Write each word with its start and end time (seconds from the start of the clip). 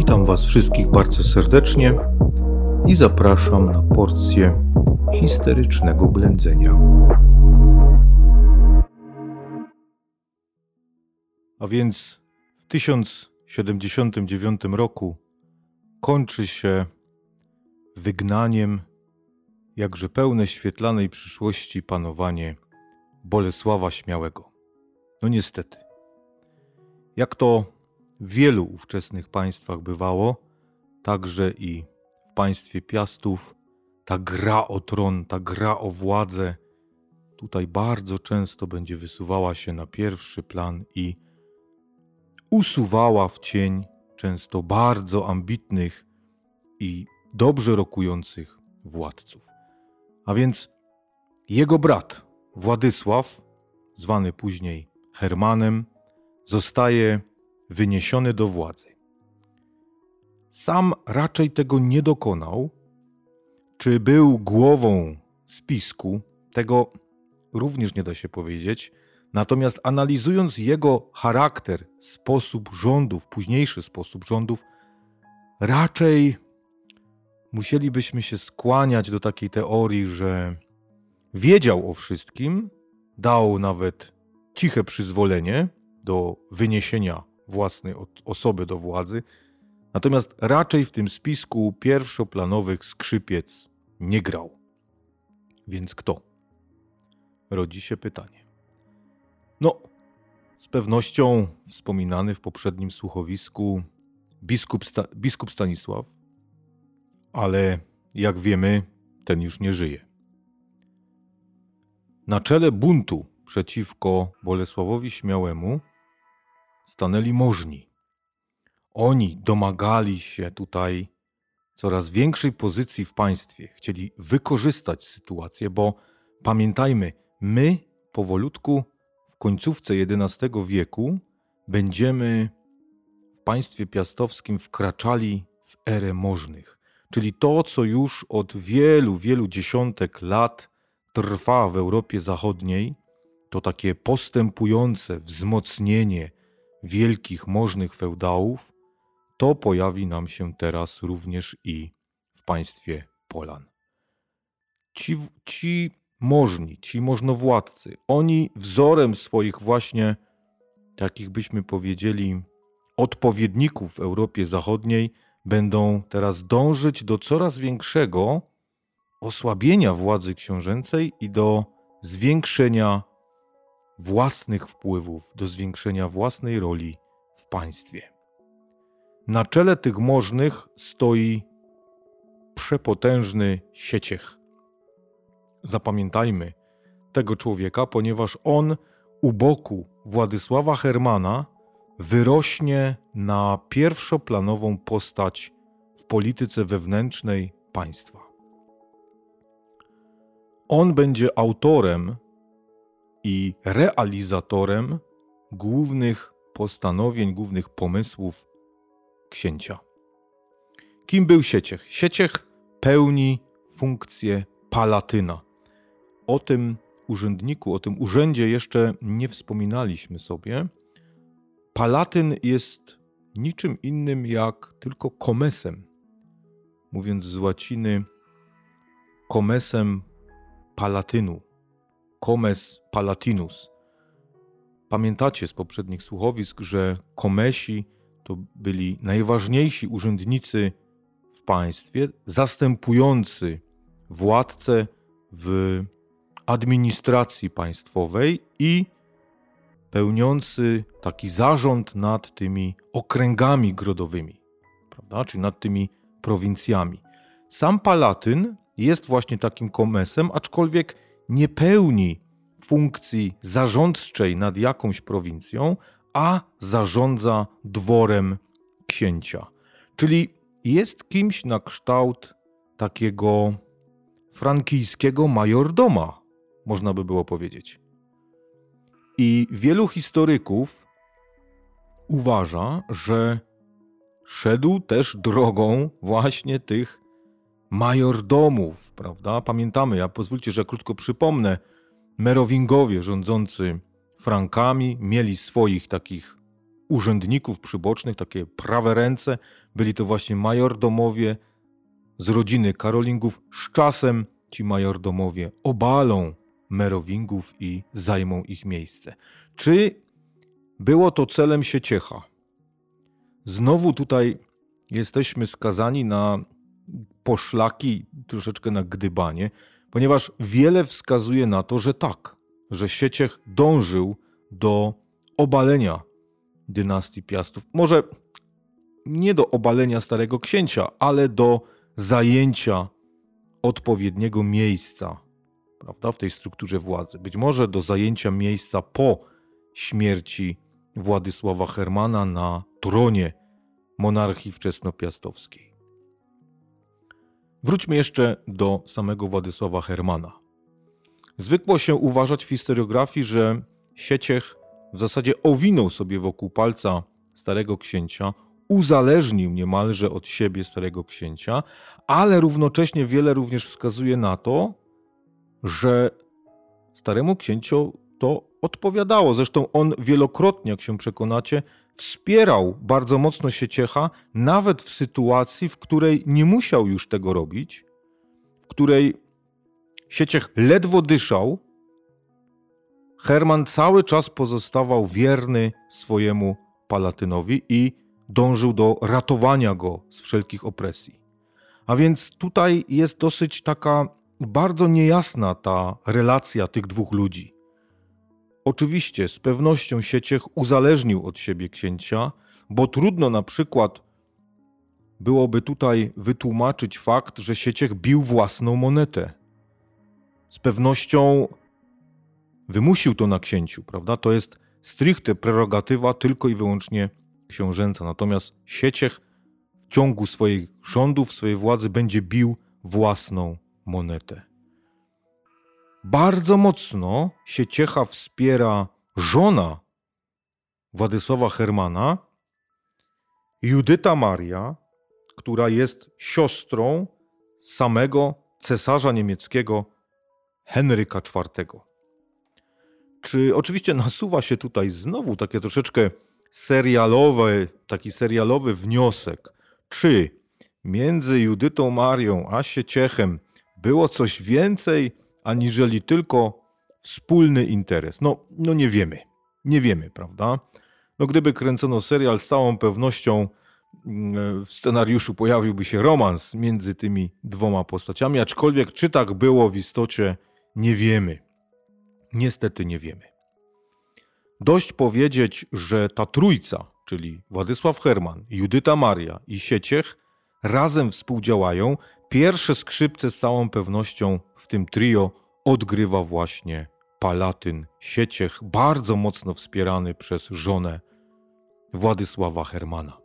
Witam 0.00 0.24
Was 0.24 0.44
wszystkich 0.44 0.90
bardzo 0.90 1.24
serdecznie 1.24 1.94
i 2.86 2.94
zapraszam 2.94 3.72
na 3.72 3.82
porcję 3.82 4.72
histerycznego 5.20 6.06
blędzenia. 6.06 6.78
A 11.58 11.66
więc 11.66 12.20
w 12.58 12.66
1079 12.66 14.60
roku 14.72 15.16
kończy 16.00 16.46
się 16.46 16.86
wygnaniem 17.96 18.80
jakże 19.76 20.08
pełne 20.08 20.46
świetlanej 20.46 21.08
przyszłości 21.08 21.82
panowanie 21.82 22.56
Bolesława 23.24 23.90
Śmiałego. 23.90 24.52
No 25.22 25.28
niestety. 25.28 25.78
Jak 27.16 27.34
to 27.34 27.79
w 28.20 28.28
wielu 28.28 28.64
ówczesnych 28.64 29.28
państwach 29.28 29.80
bywało, 29.80 30.36
także 31.02 31.50
i 31.50 31.84
w 32.30 32.34
państwie 32.34 32.82
Piastów, 32.82 33.54
ta 34.04 34.18
gra 34.18 34.68
o 34.68 34.80
tron, 34.80 35.24
ta 35.24 35.40
gra 35.40 35.78
o 35.78 35.90
władzę 35.90 36.56
tutaj 37.36 37.66
bardzo 37.66 38.18
często 38.18 38.66
będzie 38.66 38.96
wysuwała 38.96 39.54
się 39.54 39.72
na 39.72 39.86
pierwszy 39.86 40.42
plan 40.42 40.84
i 40.94 41.16
usuwała 42.50 43.28
w 43.28 43.38
cień 43.38 43.84
często 44.16 44.62
bardzo 44.62 45.28
ambitnych 45.28 46.06
i 46.80 47.06
dobrze 47.34 47.76
rokujących 47.76 48.58
władców. 48.84 49.48
A 50.26 50.34
więc 50.34 50.70
jego 51.48 51.78
brat 51.78 52.30
Władysław, 52.56 53.42
zwany 53.96 54.32
później 54.32 54.88
Hermanem, 55.14 55.84
zostaje 56.44 57.20
wyniesiony 57.70 58.34
do 58.34 58.48
władzy. 58.48 58.86
Sam 60.50 60.92
raczej 61.06 61.50
tego 61.50 61.78
nie 61.78 62.02
dokonał. 62.02 62.70
Czy 63.76 64.00
był 64.00 64.38
głową 64.38 65.16
spisku, 65.46 66.20
tego 66.52 66.92
również 67.52 67.94
nie 67.94 68.02
da 68.02 68.14
się 68.14 68.28
powiedzieć. 68.28 68.92
Natomiast 69.32 69.80
analizując 69.82 70.58
jego 70.58 71.10
charakter, 71.14 71.86
sposób 72.00 72.70
rządów, 72.72 73.26
późniejszy 73.26 73.82
sposób 73.82 74.24
rządów, 74.24 74.64
raczej 75.60 76.36
musielibyśmy 77.52 78.22
się 78.22 78.38
skłaniać 78.38 79.10
do 79.10 79.20
takiej 79.20 79.50
teorii, 79.50 80.06
że 80.06 80.56
wiedział 81.34 81.90
o 81.90 81.94
wszystkim, 81.94 82.70
dał 83.18 83.58
nawet 83.58 84.12
ciche 84.54 84.84
przyzwolenie 84.84 85.68
do 86.04 86.36
wyniesienia 86.50 87.29
własnej 87.50 87.94
osoby 88.24 88.66
do 88.66 88.78
władzy, 88.78 89.22
natomiast 89.94 90.34
raczej 90.38 90.84
w 90.84 90.90
tym 90.90 91.08
spisku 91.08 91.72
pierwszoplanowych 91.80 92.84
skrzypiec 92.84 93.68
nie 94.00 94.22
grał. 94.22 94.58
Więc 95.68 95.94
kto? 95.94 96.22
Rodzi 97.50 97.80
się 97.80 97.96
pytanie. 97.96 98.44
No, 99.60 99.80
z 100.58 100.68
pewnością 100.68 101.46
wspominany 101.68 102.34
w 102.34 102.40
poprzednim 102.40 102.90
słuchowisku 102.90 103.82
biskup, 104.42 104.84
Sta 104.84 105.04
biskup 105.16 105.50
Stanisław, 105.50 106.06
ale 107.32 107.78
jak 108.14 108.38
wiemy, 108.38 108.82
ten 109.24 109.42
już 109.42 109.60
nie 109.60 109.72
żyje. 109.72 110.06
Na 112.26 112.40
czele 112.40 112.72
buntu 112.72 113.26
przeciwko 113.46 114.32
Bolesławowi 114.42 115.10
Śmiałemu 115.10 115.80
stanęli 116.90 117.32
możni. 117.32 117.90
Oni 118.94 119.36
domagali 119.36 120.20
się 120.20 120.50
tutaj 120.50 121.08
coraz 121.74 122.10
większej 122.10 122.52
pozycji 122.52 123.04
w 123.04 123.14
państwie, 123.14 123.68
chcieli 123.68 124.12
wykorzystać 124.18 125.04
sytuację, 125.04 125.70
bo 125.70 125.94
pamiętajmy, 126.42 127.12
my 127.40 127.78
powolutku 128.12 128.84
w 129.30 129.36
końcówce 129.36 129.94
XI 129.94 130.46
wieku 130.66 131.18
będziemy 131.68 132.50
w 133.34 133.40
państwie 133.40 133.86
piastowskim 133.86 134.58
wkraczali 134.58 135.44
w 135.62 135.88
erę 135.88 136.14
możnych. 136.14 136.78
Czyli 137.12 137.32
to, 137.32 137.62
co 137.62 137.84
już 137.84 138.26
od 138.28 138.56
wielu, 138.56 139.16
wielu 139.16 139.48
dziesiątek 139.48 140.22
lat 140.22 140.68
trwa 141.12 141.68
w 141.68 141.76
Europie 141.76 142.20
Zachodniej, 142.20 142.94
to 143.50 143.60
takie 143.60 143.94
postępujące 143.94 145.20
wzmocnienie 145.20 146.30
wielkich 146.82 147.46
możnych 147.46 147.94
feudałów, 147.94 148.72
to 149.36 149.54
pojawi 149.54 150.06
nam 150.06 150.28
się 150.28 150.54
teraz 150.54 151.02
również 151.02 151.56
i 151.64 151.92
w 152.34 152.44
państwie 152.44 153.04
Polan. 153.28 153.64
Ci, 154.94 155.18
ci 155.44 155.90
możni, 156.20 156.78
ci 156.78 157.00
możnowładcy, 157.00 157.96
oni 158.08 158.50
wzorem 158.56 159.16
swoich 159.16 159.60
właśnie, 159.60 160.16
takich 160.96 161.30
byśmy 161.30 161.62
powiedzieli, 161.62 162.42
odpowiedników 162.96 163.94
w 163.94 164.00
Europie 164.00 164.46
Zachodniej, 164.46 165.12
będą 165.44 166.02
teraz 166.08 166.46
dążyć 166.46 167.04
do 167.04 167.18
coraz 167.18 167.58
większego 167.58 168.42
osłabienia 169.20 169.94
władzy 169.94 170.34
książęcej 170.34 171.12
i 171.20 171.30
do 171.30 171.64
zwiększenia 172.02 173.02
własnych 174.00 174.68
wpływów, 174.68 175.32
do 175.36 175.48
zwiększenia 175.48 176.08
własnej 176.08 176.60
roli 176.60 176.98
w 177.34 177.46
państwie. 177.46 178.02
Na 179.28 179.44
czele 179.44 179.76
tych 179.76 179.98
możnych 179.98 180.68
stoi 180.76 181.42
przepotężny 182.54 183.60
Sieciech. 183.72 184.38
Zapamiętajmy 185.62 186.52
tego 187.12 187.36
człowieka, 187.36 187.86
ponieważ 187.86 188.38
on 188.44 188.76
u 189.22 189.32
boku 189.32 189.86
Władysława 190.04 190.76
Hermana 190.76 191.46
wyrośnie 191.98 192.96
na 193.14 193.58
pierwszoplanową 193.68 194.78
postać 194.78 195.52
w 195.94 196.04
polityce 196.04 196.64
wewnętrznej 196.64 197.52
państwa. 197.72 198.18
On 200.68 200.94
będzie 200.94 201.38
autorem 201.38 202.16
i 203.24 203.54
realizatorem 203.64 204.98
głównych 205.52 206.32
postanowień, 206.54 207.34
głównych 207.34 207.68
pomysłów 207.68 208.46
księcia. 209.30 209.78
Kim 211.06 211.26
był 211.26 211.42
Sieciech? 211.42 211.92
Sieciech 211.92 212.46
pełni 212.80 213.42
funkcję 213.72 214.44
palatyna. 214.70 215.40
O 216.26 216.38
tym 216.38 216.76
urzędniku, 217.08 217.74
o 217.74 217.78
tym 217.78 218.02
urzędzie 218.02 218.48
jeszcze 218.48 218.94
nie 219.02 219.28
wspominaliśmy 219.28 220.18
sobie. 220.18 220.66
Palatyn 221.72 222.34
jest 222.42 222.98
niczym 223.36 223.82
innym 223.82 224.26
jak 224.26 224.74
tylko 224.80 225.10
komesem. 225.10 225.86
Mówiąc 226.92 227.24
z 227.24 227.36
łaciny, 227.36 228.04
komesem 229.28 230.02
palatynu, 230.74 231.40
comes 232.24 232.80
palatinus. 232.90 233.70
Pamiętacie 234.88 235.48
z 235.48 235.52
poprzednich 235.52 236.02
słuchowisk, 236.02 236.60
że 236.60 236.96
komesi 237.14 237.84
to 238.24 238.36
byli 238.54 238.98
najważniejsi 239.00 239.86
urzędnicy 239.86 240.72
w 241.32 241.42
państwie, 241.42 242.08
zastępujący 242.26 243.60
władcę 244.10 244.86
w 245.32 245.82
administracji 246.46 247.50
państwowej 247.50 248.40
i 248.58 248.86
pełniący 249.90 250.84
taki 251.00 251.28
zarząd 251.28 251.94
nad 251.94 252.34
tymi 252.34 252.74
okręgami 252.92 253.74
grodowymi, 253.74 254.40
prawda? 254.90 255.24
czyli 255.24 255.40
nad 255.40 255.60
tymi 255.60 255.90
prowincjami. 256.22 257.02
Sam 257.48 257.80
Palatyn 257.80 258.56
jest 258.76 259.06
właśnie 259.06 259.38
takim 259.38 259.70
komesem, 259.70 260.30
aczkolwiek 260.34 260.96
nie 261.30 261.48
pełni 261.48 262.20
funkcji 262.64 263.34
zarządczej 263.40 264.36
nad 264.36 264.56
jakąś 264.56 265.00
prowincją, 265.00 265.76
a 266.14 266.40
zarządza 266.58 267.46
dworem 267.64 268.38
księcia. 268.86 269.46
Czyli 269.96 270.34
jest 270.64 271.08
kimś 271.08 271.44
na 271.44 271.60
kształt 271.60 272.34
takiego 272.76 273.54
frankijskiego 274.32 275.28
majordoma, 275.28 276.22
można 276.66 276.94
by 276.94 277.04
było 277.04 277.24
powiedzieć. 277.24 277.80
I 279.18 279.46
wielu 279.50 279.88
historyków 279.88 280.86
uważa, 282.08 282.82
że 282.88 283.40
szedł 284.26 284.80
też 284.80 285.16
drogą 285.16 285.90
właśnie 286.02 286.60
tych 286.60 286.99
majordomów, 287.70 288.90
prawda? 288.90 289.40
Pamiętamy, 289.40 289.96
ja 289.96 290.08
pozwólcie, 290.08 290.52
że 290.52 290.64
krótko 290.64 290.94
przypomnę, 290.94 291.58
Merowingowie 292.18 293.02
rządzący 293.02 293.80
Frankami 294.20 294.96
mieli 295.00 295.36
swoich 295.36 295.88
takich 295.88 296.36
urzędników 296.88 297.60
przybocznych, 297.60 298.16
takie 298.16 298.46
prawe 298.46 298.94
ręce. 298.94 299.38
Byli 299.76 299.94
to 299.94 300.04
właśnie 300.04 300.36
majordomowie 300.36 301.36
z 302.18 302.28
rodziny 302.28 302.74
Karolingów. 302.74 303.42
Z 303.54 303.72
czasem 303.72 304.26
ci 304.50 304.64
majordomowie 304.64 305.52
obalą 305.62 306.34
Merowingów 306.70 307.54
i 307.60 307.82
zajmą 307.92 308.42
ich 308.42 308.64
miejsce. 308.64 309.14
Czy 309.56 310.02
było 310.80 311.10
to 311.10 311.26
celem 311.26 311.62
Sieciecha? 311.62 312.22
Znowu 313.44 313.92
tutaj 313.92 314.38
jesteśmy 314.90 315.46
skazani 315.46 316.04
na 316.04 316.38
poszlaki, 317.22 318.06
troszeczkę 318.26 318.70
na 318.70 318.84
gdybanie, 318.84 319.50
ponieważ 319.90 320.32
wiele 320.40 320.84
wskazuje 320.84 321.46
na 321.46 321.62
to, 321.62 321.78
że 321.78 321.94
tak, 321.94 322.36
że 322.70 322.88
Sieciech 322.88 323.38
dążył 323.46 324.16
do 324.50 324.94
obalenia 325.36 326.00
dynastii 326.68 327.22
Piastów. 327.22 327.62
Może 327.74 328.02
nie 329.06 329.34
do 329.34 329.50
obalenia 329.50 330.00
Starego 330.00 330.40
Księcia, 330.40 330.88
ale 330.98 331.28
do 331.28 331.60
zajęcia 331.96 332.88
odpowiedniego 333.62 334.42
miejsca 334.42 335.30
prawda, 335.80 336.12
w 336.12 336.18
tej 336.18 336.30
strukturze 336.30 336.78
władzy. 336.78 337.18
Być 337.18 337.36
może 337.36 337.68
do 337.68 337.80
zajęcia 337.80 338.30
miejsca 338.30 338.82
po 338.82 339.18
śmierci 339.74 340.56
Władysława 340.96 341.66
Hermana 341.66 342.24
na 342.24 342.62
tronie 342.80 343.32
monarchii 343.98 344.52
wczesnopiastowskiej. 344.52 345.69
Wróćmy 347.62 347.96
jeszcze 347.96 348.36
do 348.48 348.82
samego 348.86 349.26
Władysława 349.26 349.80
Hermana. 349.80 350.32
Zwykło 351.38 351.78
się 351.78 351.94
uważać 351.94 352.44
w 352.44 352.48
historiografii, 352.48 353.24
że 353.24 353.62
Sieciech 353.94 354.56
w 354.92 354.98
zasadzie 354.98 355.42
owinął 355.42 355.90
sobie 355.90 356.18
wokół 356.18 356.50
palca 356.50 357.02
starego 357.34 357.78
księcia, 357.78 358.34
uzależnił 358.68 359.50
niemalże 359.50 360.10
od 360.10 360.28
siebie 360.28 360.64
starego 360.64 361.04
księcia, 361.04 361.62
ale 362.06 362.40
równocześnie 362.40 363.06
wiele 363.06 363.34
również 363.34 363.66
wskazuje 363.66 364.16
na 364.16 364.36
to, 364.36 364.74
że 365.62 366.10
staremu 366.94 367.36
księciu 367.36 367.98
to 368.18 368.42
odpowiadało. 368.62 369.34
Zresztą 369.34 369.72
on 369.72 369.94
wielokrotnie, 369.98 370.70
jak 370.70 370.80
się 370.80 370.98
przekonacie, 370.98 371.62
wspierał 372.00 372.76
bardzo 372.80 373.18
mocno 373.18 373.50
Sieciecha, 373.50 374.10
nawet 374.34 374.82
w 374.82 374.90
sytuacji, 374.90 375.68
w 375.68 375.76
której 375.76 376.22
nie 376.26 376.44
musiał 376.44 376.86
już 376.86 377.08
tego 377.08 377.32
robić, 377.32 377.84
w 378.62 378.66
której 378.66 379.14
Sieciech 380.08 380.48
ledwo 380.56 381.02
dyszał, 381.02 381.58
Herman 383.18 383.66
cały 383.66 384.04
czas 384.04 384.30
pozostawał 384.30 385.06
wierny 385.06 385.72
swojemu 385.90 386.56
Palatynowi 386.88 387.62
i 387.68 387.92
dążył 388.28 388.72
do 388.72 388.96
ratowania 389.02 389.74
go 389.74 390.00
z 390.10 390.20
wszelkich 390.20 390.64
opresji. 390.64 391.20
A 391.86 391.96
więc 391.96 392.30
tutaj 392.30 392.84
jest 392.88 393.18
dosyć 393.18 393.62
taka 393.62 394.08
bardzo 394.40 394.88
niejasna 394.88 395.54
ta 395.54 395.96
relacja 396.06 396.68
tych 396.68 396.86
dwóch 396.86 397.12
ludzi. 397.12 397.59
Oczywiście 398.70 399.28
z 399.28 399.38
pewnością 399.38 400.00
Sieciech 400.00 400.56
uzależnił 400.58 401.26
od 401.26 401.38
siebie 401.38 401.68
księcia, 401.68 402.32
bo 402.70 402.88
trudno 402.88 403.30
na 403.30 403.42
przykład 403.42 404.02
byłoby 405.20 405.62
tutaj 405.62 406.12
wytłumaczyć 406.16 406.98
fakt, 406.98 407.38
że 407.38 407.54
Sieciech 407.56 407.94
bił 407.94 408.22
własną 408.22 408.76
monetę. 408.76 409.32
Z 410.48 410.58
pewnością 410.58 411.48
wymusił 412.68 413.14
to 413.14 413.26
na 413.26 413.38
księciu, 413.38 413.82
prawda? 413.82 414.16
To 414.16 414.32
jest 414.32 414.58
stricte 414.82 415.34
prerogatywa 415.34 416.14
tylko 416.14 416.48
i 416.48 416.54
wyłącznie 416.54 417.10
książęca. 417.48 418.04
Natomiast 418.04 418.54
Sieciech 418.64 419.20
w 419.78 419.88
ciągu 419.88 420.26
swoich 420.26 420.68
rządów, 420.84 421.32
swojej 421.32 421.56
władzy 421.56 421.90
będzie 421.90 422.22
bił 422.22 422.56
własną 422.84 423.56
monetę. 423.86 424.49
Bardzo 426.04 426.56
mocno 426.56 427.30
Sieciecha 427.44 428.04
wspiera 428.04 428.86
żona 429.16 429.80
Władysława 430.94 431.48
Hermana, 431.48 432.18
Judyta 433.62 434.16
Maria, 434.16 434.76
która 435.36 435.68
jest 435.68 436.10
siostrą 436.18 437.06
samego 437.62 438.34
cesarza 438.60 439.12
niemieckiego 439.12 439.84
Henryka 440.64 441.18
IV. 441.18 441.66
Czy 443.20 443.56
oczywiście 443.56 443.94
nasuwa 443.94 444.42
się 444.42 444.56
tutaj 444.56 444.90
znowu 444.90 445.36
takie 445.36 445.60
troszeczkę 445.60 446.10
serialowy, 446.50 447.68
taki 447.86 448.12
serialowy 448.12 448.74
wniosek, 448.74 449.48
czy 449.88 450.40
między 450.84 451.40
Judytą 451.40 451.90
Marią 451.90 452.48
a 452.50 452.62
Sieciechem 452.62 453.40
było 453.76 454.08
coś 454.08 454.42
więcej 454.42 455.19
aniżeli 455.50 456.02
tylko 456.02 456.60
wspólny 457.00 457.64
interes? 457.64 458.20
No, 458.20 458.36
no 458.50 458.74
nie 458.74 458.88
wiemy. 458.88 459.18
Nie 459.64 459.80
wiemy, 459.80 460.10
prawda? 460.10 460.58
No 461.18 461.26
gdyby 461.26 461.52
kręcono 461.52 462.00
serial, 462.00 462.40
z 462.40 462.46
całą 462.46 462.78
pewnością 462.78 463.48
mm, 464.06 464.64
w 464.64 464.72
scenariuszu 464.72 465.34
pojawiłby 465.34 465.84
się 465.84 466.02
romans 466.02 466.54
między 466.54 466.94
tymi 466.94 467.30
dwoma 467.44 467.84
postaciami, 467.84 468.40
aczkolwiek 468.40 468.92
czy 468.92 469.10
tak 469.10 469.32
było 469.32 469.70
w 469.70 469.76
istocie, 469.76 470.36
nie 470.76 470.94
wiemy. 470.94 471.38
Niestety 472.32 472.84
nie 472.86 472.98
wiemy. 472.98 473.22
Dość 474.60 474.92
powiedzieć, 474.92 475.66
że 475.72 476.08
ta 476.08 476.26
trójca, 476.26 476.86
czyli 477.06 477.42
Władysław 477.50 478.00
Herman, 478.00 478.44
Judyta 478.50 478.96
Maria 478.96 479.40
i 479.46 479.60
Sieciech, 479.60 480.18
razem 480.62 481.10
współdziałają. 481.10 481.96
Pierwsze 482.28 482.74
skrzypce 482.74 483.30
z 483.30 483.38
całą 483.38 483.70
pewnością 483.70 484.40
w 484.56 484.66
tym 484.66 484.86
trio 484.86 485.30
odgrywa 485.64 486.22
właśnie 486.22 486.86
Palatyn 487.18 487.86
Sieciech, 488.00 488.58
bardzo 488.62 489.16
mocno 489.16 489.54
wspierany 489.54 490.14
przez 490.14 490.48
żonę 490.50 491.00
Władysława 491.94 492.64
Hermana. 492.64 493.18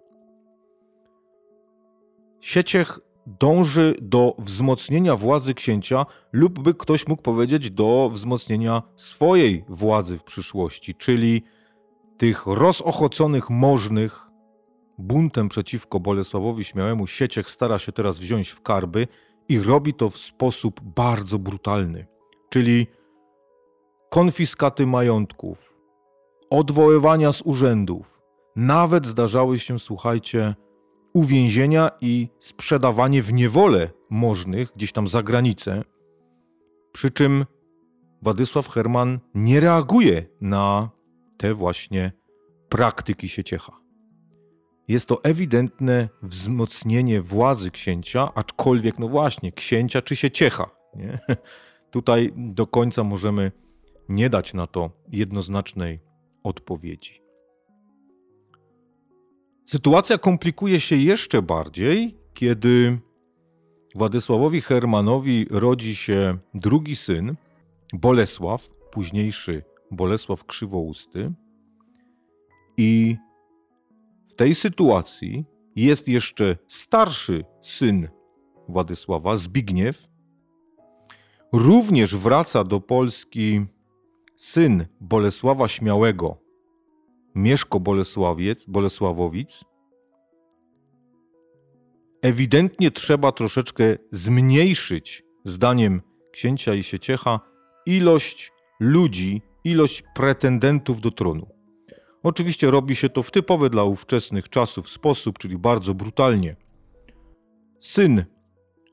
Sieciech 2.41 2.99
dąży 3.27 3.95
do 4.01 4.35
wzmocnienia 4.39 5.15
władzy 5.15 5.53
księcia, 5.53 6.05
lub 6.31 6.59
by 6.59 6.73
ktoś 6.73 7.07
mógł 7.07 7.21
powiedzieć, 7.21 7.71
do 7.71 8.09
wzmocnienia 8.13 8.81
swojej 8.95 9.65
władzy 9.69 10.17
w 10.17 10.23
przyszłości, 10.23 10.95
czyli 10.95 11.43
tych 12.17 12.45
rozochoconych 12.45 13.49
możnych 13.49 14.29
buntem 14.97 15.49
przeciwko 15.49 15.99
Bolesławowi 15.99 16.63
Śmiałemu 16.63 17.07
Sieciech 17.07 17.49
stara 17.49 17.79
się 17.79 17.91
teraz 17.91 18.19
wziąć 18.19 18.49
w 18.49 18.61
karby 18.61 19.07
i 19.49 19.59
robi 19.59 19.93
to 19.93 20.09
w 20.09 20.17
sposób 20.17 20.81
bardzo 20.81 21.39
brutalny, 21.39 22.07
czyli 22.55 22.87
konfiskaty 24.09 24.85
majątków, 24.87 25.77
odwoływania 26.49 27.31
z 27.31 27.41
urzędów, 27.41 28.21
nawet 28.55 29.05
zdarzały 29.05 29.59
się, 29.59 29.79
słuchajcie, 29.79 30.55
uwięzienia 31.13 31.91
i 32.01 32.29
sprzedawanie 32.39 33.21
w 33.21 33.33
niewolę 33.33 33.89
możnych 34.09 34.71
gdzieś 34.75 34.91
tam 34.91 35.07
za 35.07 35.23
granicę. 35.23 35.81
Przy 36.91 37.09
czym 37.09 37.45
Władysław 38.21 38.69
Herman 38.69 39.19
nie 39.33 39.59
reaguje 39.59 40.25
na 40.41 40.89
te 41.37 41.53
właśnie 41.53 42.11
praktyki 42.69 43.29
Sieciecha. 43.29 43.73
Jest 44.87 45.05
to 45.05 45.23
ewidentne 45.23 46.09
wzmocnienie 46.21 47.21
władzy 47.21 47.71
księcia, 47.71 48.31
aczkolwiek, 48.35 48.99
no 48.99 49.07
właśnie, 49.07 49.51
księcia 49.51 50.01
czy 50.01 50.15
Sieciecha. 50.15 50.69
Nie? 50.95 51.19
Tutaj 51.91 52.33
do 52.35 52.67
końca 52.67 53.03
możemy 53.03 53.51
nie 54.09 54.29
dać 54.29 54.53
na 54.53 54.67
to 54.67 54.91
jednoznacznej 55.11 55.99
odpowiedzi. 56.43 57.21
Sytuacja 59.65 60.17
komplikuje 60.17 60.79
się 60.79 60.95
jeszcze 60.95 61.41
bardziej, 61.41 62.17
kiedy 62.33 62.99
Władysławowi 63.95 64.61
Hermanowi 64.61 65.45
rodzi 65.49 65.95
się 65.95 66.37
drugi 66.53 66.95
syn, 66.95 67.35
Bolesław, 67.93 68.71
późniejszy 68.91 69.63
Bolesław 69.91 70.45
Krzywousty. 70.45 71.33
I 72.77 73.17
w 74.27 74.33
tej 74.33 74.55
sytuacji 74.55 75.45
jest 75.75 76.07
jeszcze 76.07 76.57
starszy 76.67 77.45
syn 77.61 78.07
Władysława, 78.69 79.37
Zbigniew. 79.37 80.07
Również 81.57 82.15
wraca 82.15 82.63
do 82.63 82.79
Polski 82.79 83.65
syn 84.37 84.85
Bolesława 84.99 85.67
Śmiałego, 85.67 86.37
Mieszko 87.35 87.79
Bolesławiec, 87.79 88.65
Bolesławowic, 88.67 89.65
ewidentnie 92.21 92.91
trzeba 92.91 93.31
troszeczkę 93.31 93.83
zmniejszyć, 94.11 95.23
zdaniem 95.45 96.01
księcia 96.31 96.73
i 96.73 96.83
Sieciecha, 96.83 97.39
ilość 97.85 98.51
ludzi, 98.79 99.41
ilość 99.63 100.03
pretendentów 100.15 101.01
do 101.01 101.11
tronu. 101.11 101.47
Oczywiście 102.23 102.71
robi 102.71 102.95
się 102.95 103.09
to 103.09 103.23
w 103.23 103.31
typowy 103.31 103.69
dla 103.69 103.83
ówczesnych 103.83 104.49
czasów 104.49 104.89
sposób, 104.89 105.37
czyli 105.37 105.57
bardzo 105.57 105.93
brutalnie. 105.93 106.55
Syn 107.81 108.25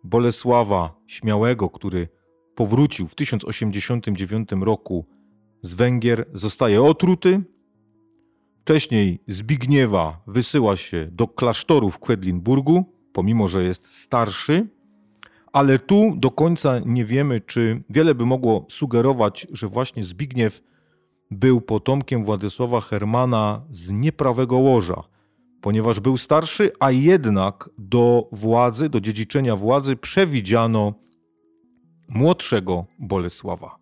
Bolesława 0.05 0.97
Śmiałego, 1.07 1.71
który 1.71 2.22
powrócił 2.55 3.09
w 3.09 3.15
1089 3.15 4.49
roku 4.61 5.07
z 5.63 5.75
Węgier, 5.75 6.27
zostaje 6.33 6.83
otruty. 6.83 7.43
Wcześniej 8.59 9.19
Zbigniewa 9.29 10.21
wysyła 10.27 10.77
się 10.77 11.09
do 11.13 11.29
klasztoru 11.29 11.91
w 11.91 11.99
Kwedlinburgu, 11.99 12.85
pomimo 13.13 13.49
że 13.49 13.65
jest 13.65 13.87
starszy, 13.87 14.69
ale 15.53 15.79
tu 15.79 16.15
do 16.17 16.31
końca 16.31 16.79
nie 16.87 17.05
wiemy, 17.05 17.41
czy 17.41 17.83
wiele 17.91 18.15
by 18.15 18.27
mogło 18.27 18.67
sugerować, 18.69 19.47
że 19.53 19.69
właśnie 19.69 20.05
Zbigniew 20.05 20.63
był 21.31 21.61
potomkiem 21.61 22.25
Władysława 22.25 22.81
Hermana 22.81 23.63
z 23.71 23.91
nieprawego 23.91 24.57
łoża, 24.57 25.03
ponieważ 25.61 26.01
był 26.01 26.19
starszy, 26.19 26.71
a 26.81 26.91
jednak 26.91 27.71
do 27.79 28.29
władzy, 28.33 28.89
do 28.89 29.01
dziedziczenia 29.01 29.57
władzy 29.57 29.97
przewidziano 29.97 31.02
młodszego 32.15 32.87
Bolesława. 32.99 33.77